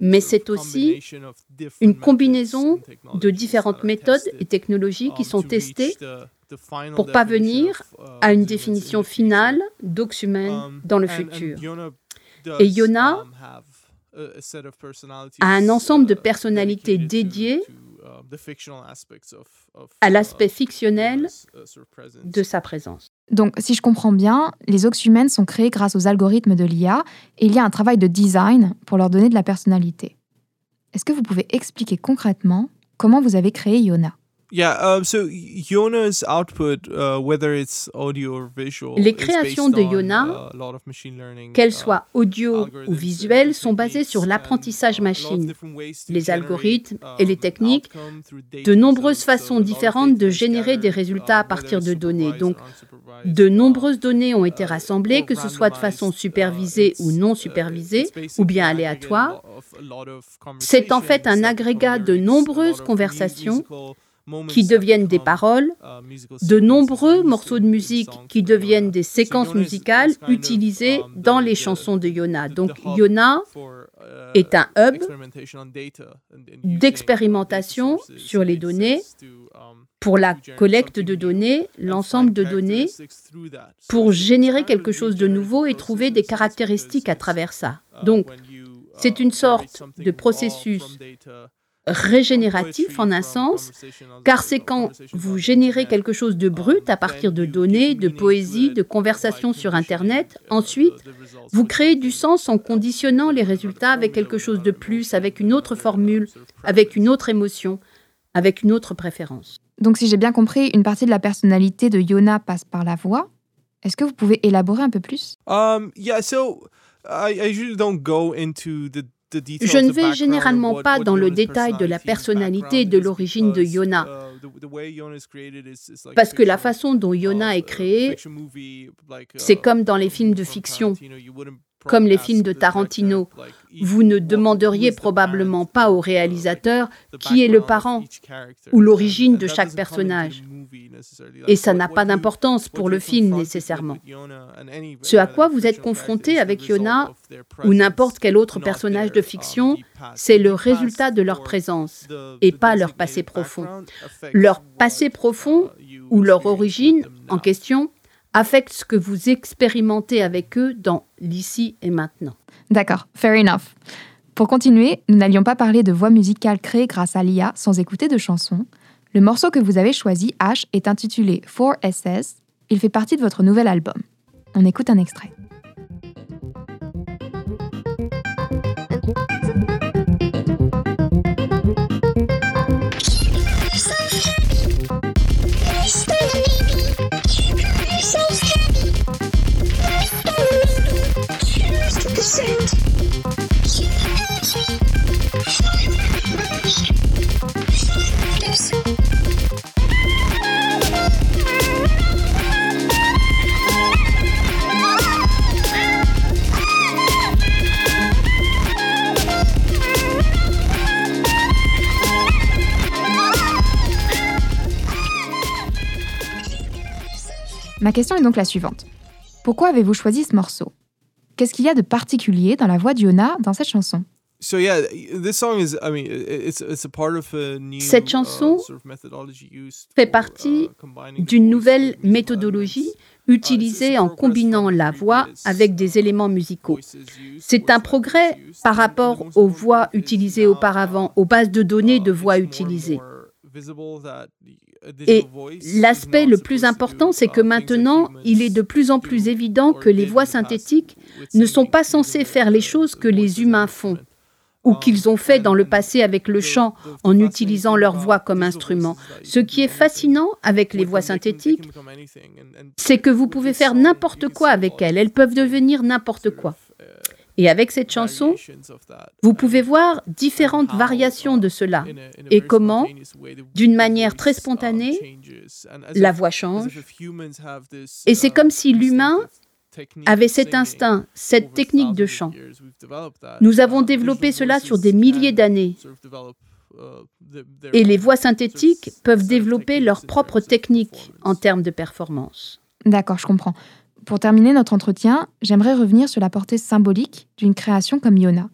[0.00, 1.00] mais c'est aussi
[1.80, 2.80] une combinaison
[3.14, 5.96] de différentes méthodes et technologies qui sont testées
[6.94, 7.82] pour parvenir
[8.20, 11.58] à une définition finale d'Oxhuman dans le futur.
[12.58, 13.24] Et Yona
[15.40, 17.62] a un ensemble de personnalités dédiées
[20.00, 21.28] à l'aspect fictionnel
[22.24, 23.08] de sa présence.
[23.30, 27.02] Donc, si je comprends bien, les Oxhumans sont créés grâce aux algorithmes de l'IA
[27.38, 30.16] et il y a un travail de design pour leur donner de la personnalité.
[30.92, 34.16] Est-ce que vous pouvez expliquer concrètement comment vous avez créé Yona?
[38.96, 40.52] Les créations de Yona,
[41.52, 45.52] qu'elles soient audio ou visuelles, sont basées sur l'apprentissage machine,
[46.08, 47.90] les algorithmes et les techniques,
[48.52, 52.32] de nombreuses façons différentes de générer des résultats à partir de données.
[52.32, 52.56] Donc,
[53.24, 58.06] de nombreuses données ont été rassemblées, que ce soit de façon supervisée ou non supervisée,
[58.38, 59.42] ou bien aléatoire.
[60.60, 63.64] C'est en fait un agrégat de nombreuses conversations
[64.48, 65.70] qui deviennent des paroles,
[66.42, 72.08] de nombreux morceaux de musique qui deviennent des séquences musicales utilisées dans les chansons de
[72.08, 72.48] Yona.
[72.48, 73.42] Donc Yona
[74.34, 75.02] est un hub
[76.62, 79.02] d'expérimentation sur les données
[80.00, 82.88] pour la collecte de données, l'ensemble de données,
[83.88, 87.80] pour générer quelque chose de nouveau et trouver des caractéristiques à travers ça.
[88.02, 88.26] Donc,
[88.98, 90.98] c'est une sorte de processus
[91.86, 93.70] régénératif en un sens,
[94.24, 98.70] car c'est quand vous générez quelque chose de brut à partir de données, de poésie,
[98.70, 100.94] de conversations sur Internet, ensuite,
[101.52, 105.52] vous créez du sens en conditionnant les résultats avec quelque chose de plus, avec une
[105.52, 106.28] autre formule,
[106.62, 107.80] avec une autre émotion,
[108.32, 109.60] avec une autre préférence.
[109.80, 112.94] Donc si j'ai bien compris, une partie de la personnalité de Yona passe par la
[112.94, 113.30] voix.
[113.82, 115.36] Est-ce que vous pouvez élaborer un peu plus?
[115.46, 116.68] Um, yeah, so
[117.04, 119.04] I, I usually don't go into the
[119.62, 123.62] je ne vais généralement pas dans le détail de la personnalité et de l'origine de
[123.62, 124.06] Yona,
[126.14, 128.16] parce que la façon dont Yona est créé,
[129.36, 130.94] c'est comme dans les films de fiction
[131.84, 133.28] comme les films de Tarantino.
[133.82, 138.04] Vous ne demanderiez probablement pas au réalisateur qui est le parent
[138.72, 140.44] ou l'origine de chaque personnage.
[141.48, 143.98] Et ça n'a pas d'importance pour le film nécessairement.
[145.02, 147.12] Ce à quoi vous êtes confronté avec Yona
[147.64, 149.76] ou n'importe quel autre personnage de fiction,
[150.14, 152.06] c'est le résultat de leur présence
[152.40, 153.66] et pas leur passé profond.
[154.32, 155.70] Leur passé profond
[156.10, 157.90] ou leur origine en question
[158.34, 162.34] affecte ce que vous expérimentez avec eux dans l'ici et maintenant.
[162.70, 163.74] D'accord, fair enough.
[164.34, 168.08] Pour continuer, nous n'allions pas parler de voix musicales créées grâce à l'IA sans écouter
[168.08, 168.66] de chansons.
[169.14, 172.34] Le morceau que vous avez choisi, H, est intitulé 4SS.
[172.68, 173.94] Il fait partie de votre nouvel album.
[174.56, 175.32] On écoute un extrait.
[217.84, 218.86] Ma question est donc la suivante.
[219.44, 220.72] Pourquoi avez-vous choisi ce morceau?
[221.36, 224.04] Qu'est-ce qu'il y a de particulier dans la voix d'Iona dans cette chanson?
[224.40, 224.62] Cette
[228.08, 228.56] chanson
[229.94, 230.70] fait partie
[231.18, 232.90] d'une nouvelle méthodologie
[233.28, 236.78] utilisée en combinant la voix avec des éléments musicaux.
[237.38, 242.38] C'est un progrès par rapport aux voix utilisées auparavant, aux bases de données de voix
[242.38, 242.98] utilisées.
[245.06, 245.24] Et
[245.76, 249.88] l'aspect le plus important, c'est que maintenant, il est de plus en plus évident que
[249.88, 250.96] les voix synthétiques
[251.34, 253.98] ne sont pas censées faire les choses que les humains font
[254.64, 256.74] ou qu'ils ont fait dans le passé avec le chant
[257.04, 258.96] en utilisant leur voix comme instrument.
[259.22, 261.68] Ce qui est fascinant avec les voix synthétiques,
[262.76, 264.96] c'est que vous pouvez faire n'importe quoi avec elles.
[264.96, 266.56] Elles peuvent devenir n'importe quoi.
[267.36, 268.34] Et avec cette chanson,
[269.22, 271.84] vous pouvez voir différentes variations de cela
[272.30, 272.86] et comment,
[273.54, 275.18] d'une manière très spontanée,
[275.94, 276.78] la voix change.
[278.06, 279.18] Et c'est comme si l'humain
[280.06, 282.30] avait cet instinct, cette technique de chant.
[283.40, 285.76] Nous avons développé cela sur des milliers d'années.
[287.72, 292.60] Et les voix synthétiques peuvent développer leur propre technique en termes de performance.
[292.84, 293.54] D'accord, je comprends.
[294.06, 298.50] Pour terminer notre entretien, j'aimerais revenir sur la portée symbolique d'une création comme Iona.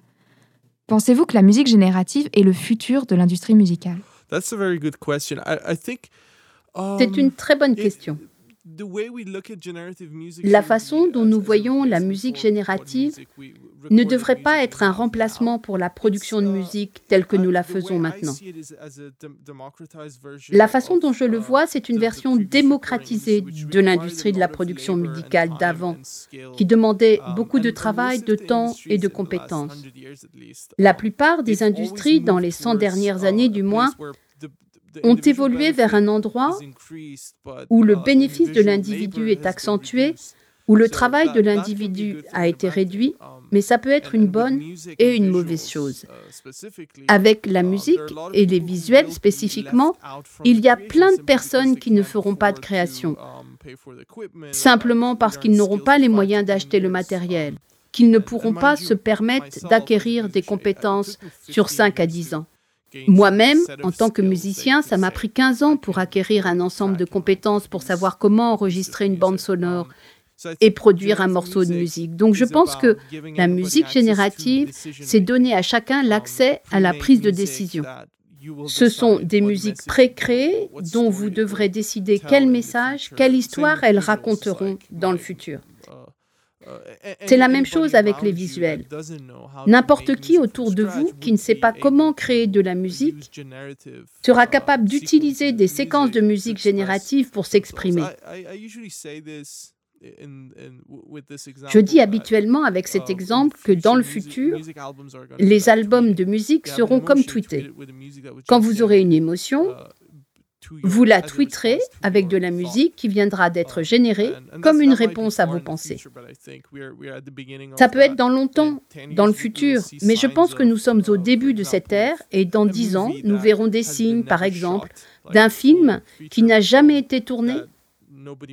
[0.87, 3.99] Pensez-vous que la musique générative est le futur de l'industrie musicale?
[6.99, 8.19] C'est une très bonne question.
[10.45, 13.17] La façon dont nous voyons la musique générative
[13.89, 17.63] ne devrait pas être un remplacement pour la production de musique telle que nous la
[17.63, 18.35] faisons maintenant.
[20.51, 24.95] La façon dont je le vois, c'est une version démocratisée de l'industrie de la production
[24.97, 25.97] musicale d'avant,
[26.55, 29.83] qui demandait beaucoup de travail, de temps et de compétences.
[30.77, 33.91] La plupart des industries, dans les 100 dernières années du moins,
[35.03, 36.59] ont évolué vers un endroit
[37.69, 40.15] où le bénéfice de l'individu est accentué,
[40.69, 43.17] où le travail de l'individu a été réduit,
[43.51, 44.63] mais ça peut être une bonne
[45.01, 46.07] et une mauvaise chose.
[47.09, 47.99] Avec la musique
[48.33, 49.97] et les visuels spécifiquement,
[50.45, 53.17] il y a plein de personnes qui ne feront pas de création,
[54.53, 57.55] simplement parce qu'ils n'auront pas les moyens d'acheter le matériel,
[57.91, 61.19] qu'ils ne pourront pas se permettre d'acquérir des compétences
[61.49, 62.47] sur 5 à 10 ans.
[63.07, 67.05] Moi-même, en tant que musicien, ça m'a pris 15 ans pour acquérir un ensemble de
[67.05, 69.89] compétences pour savoir comment enregistrer une bande sonore
[70.61, 72.17] et produire un morceau de musique.
[72.17, 72.97] Donc je pense que
[73.37, 77.85] la musique générative, c'est donner à chacun l'accès à la prise de décision.
[78.67, 84.79] Ce sont des musiques pré-créées dont vous devrez décider quel message, quelle histoire elles raconteront
[84.91, 85.61] dans le futur.
[87.27, 88.87] C'est la même chose avec les visuels.
[89.67, 93.43] N'importe qui autour de vous qui ne sait pas comment créer de la musique
[94.25, 98.05] sera capable d'utiliser des séquences de musique générative pour s'exprimer.
[101.69, 104.59] Je dis habituellement avec cet exemple que dans le futur,
[105.39, 107.71] les albums de musique seront comme tweetés.
[108.49, 109.75] Quand vous aurez une émotion,
[110.83, 114.33] vous la tweeterez avec de la musique qui viendra d'être générée
[114.63, 115.99] comme une réponse à vos pensées.
[117.77, 118.83] Ça peut être dans longtemps,
[119.13, 122.45] dans le futur, mais je pense que nous sommes au début de cette ère et
[122.45, 124.91] dans dix ans, nous verrons des signes, par exemple,
[125.33, 126.01] d'un film
[126.31, 127.55] qui n'a jamais été tourné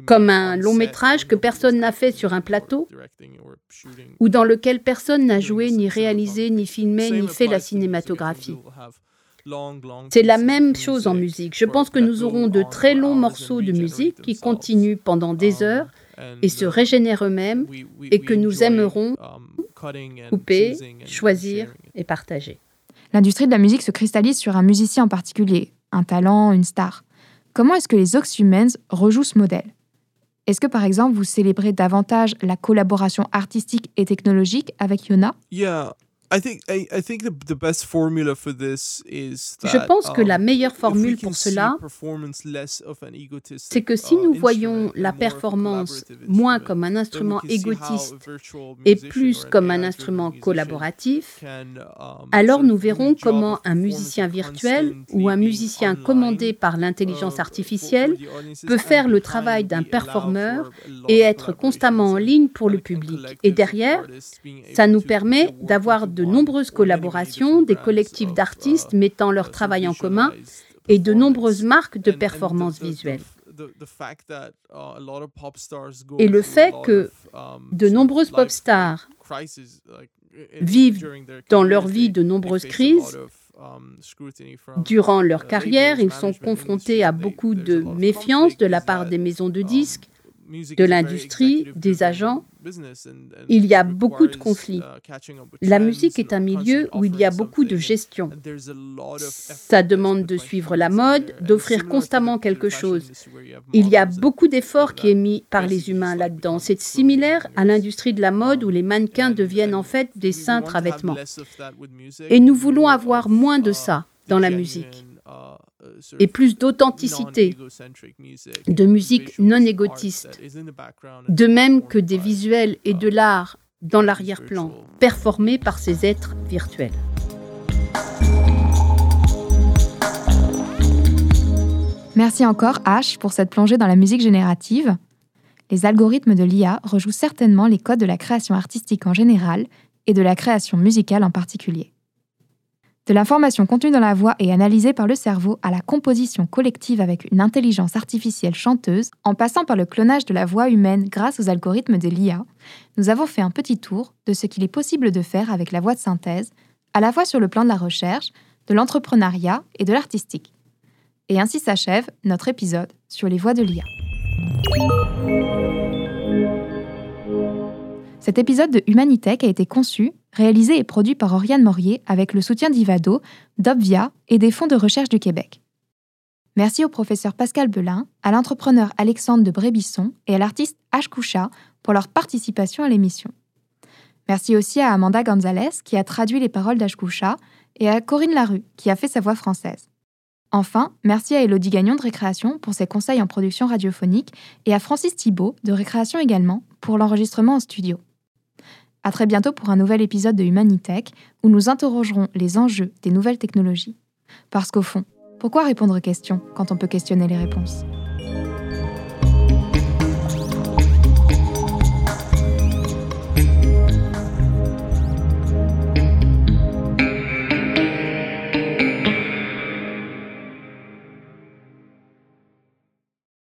[0.06, 2.88] comme un long métrage que personne n'a fait sur un plateau,
[4.20, 8.58] ou dans lequel personne n'a joué, ni réalisé, ni filmé, ni fait la cinématographie.
[10.10, 11.58] C'est la même chose en musique.
[11.58, 15.64] Je pense que nous aurons de très longs morceaux de musique qui continuent pendant des
[15.64, 15.88] um, heures
[16.42, 17.68] et se régénèrent eux-mêmes
[18.12, 19.48] et que nous aimerons um,
[20.30, 20.76] couper,
[21.06, 22.60] choisir et partager.
[23.14, 27.04] L'industrie de la musique se cristallise sur un musicien en particulier, un talent, une star.
[27.54, 29.74] Comment est-ce que les Oxhumans rejouent ce modèle?
[30.46, 35.36] Est-ce que par exemple vous célébrez davantage la collaboration artistique et technologique avec Yona?
[36.30, 36.68] Je
[39.88, 41.78] pense que la um, meilleure formule pour cela,
[43.56, 48.16] c'est que si nous voyons la performance moins comme un instrument égotiste
[48.84, 51.80] et plus comme un instrument collaboratif, um,
[52.34, 58.18] alors nous verrons comment un musicien virtuel ou un musicien commandé par l'intelligence uh, artificielle
[58.68, 60.72] peut faire le travail d'un performeur
[61.08, 63.20] et être constamment en ligne pour le public.
[63.44, 64.06] Et derrière,
[64.74, 70.34] ça nous permet d'avoir de nombreuses collaborations, des collectifs d'artistes mettant leur travail en commun
[70.88, 73.22] et de nombreuses marques de performance visuelle.
[76.20, 77.12] Et le fait que
[77.72, 79.08] de nombreuses pop stars
[80.62, 81.08] vivent
[81.50, 83.18] dans leur vie de nombreuses crises,
[84.86, 89.50] Durant leur carrière, ils sont confrontés à beaucoup de méfiance de la part des maisons
[89.50, 90.08] de disques,
[90.48, 92.46] de l'industrie, des agents.
[93.50, 94.82] Il y a beaucoup de conflits.
[95.62, 98.30] La musique est un milieu où il y a beaucoup de gestion.
[99.28, 103.12] Ça demande de suivre la mode, d'offrir constamment quelque chose.
[103.74, 106.60] Il y a beaucoup d'efforts qui est mis par les humains là-dedans.
[106.60, 110.76] C'est similaire à l'industrie de la mode où les mannequins deviennent en fait des cintres
[110.76, 111.18] à vêtements.
[112.30, 115.06] Et nous voulons avoir moins de ça dans la musique
[116.20, 117.56] et plus d'authenticité,
[118.68, 120.40] de musique non égotiste,
[121.30, 126.92] de même que des visuels et de l'art dans l'arrière-plan, performés par ces êtres virtuels.
[132.16, 134.98] Merci encore H pour cette plongée dans la musique générative.
[135.70, 139.68] Les algorithmes de l'IA rejouent certainement les codes de la création artistique en général
[140.08, 141.94] et de la création musicale en particulier.
[143.08, 147.00] De l'information contenue dans la voix et analysée par le cerveau à la composition collective
[147.00, 151.40] avec une intelligence artificielle chanteuse, en passant par le clonage de la voix humaine grâce
[151.40, 152.44] aux algorithmes de l'IA,
[152.98, 155.80] nous avons fait un petit tour de ce qu'il est possible de faire avec la
[155.80, 156.52] voix de synthèse,
[156.94, 158.34] à la fois sur le plan de la recherche,
[158.68, 160.52] de l'entrepreneuriat et de l'artistique.
[161.30, 163.84] Et ainsi s'achève notre épisode sur les voix de l'IA.
[168.20, 172.42] Cet épisode de Humanitech a été conçu, réalisé et produit par Oriane Morier avec le
[172.42, 173.22] soutien d'Ivado,
[173.58, 175.62] d'Obvia et des fonds de recherche du Québec.
[176.56, 181.08] Merci au professeur Pascal Belin, à l'entrepreneur Alexandre de Brébisson et à l'artiste H.
[181.08, 181.52] Coucha
[181.84, 183.30] pour leur participation à l'émission.
[184.28, 187.38] Merci aussi à Amanda Gonzalez qui a traduit les paroles Coucha
[187.80, 189.90] et à Corinne Larue qui a fait sa voix française.
[190.52, 194.34] Enfin, merci à Elodie Gagnon de Récréation pour ses conseils en production radiophonique
[194.66, 198.00] et à Francis Thibault de Récréation également pour l'enregistrement en studio.
[199.08, 203.10] À très bientôt pour un nouvel épisode de Humanitech où nous interrogerons les enjeux des
[203.10, 203.96] nouvelles technologies.
[204.50, 205.06] Parce qu'au fond,
[205.40, 207.86] pourquoi répondre aux questions quand on peut questionner les réponses?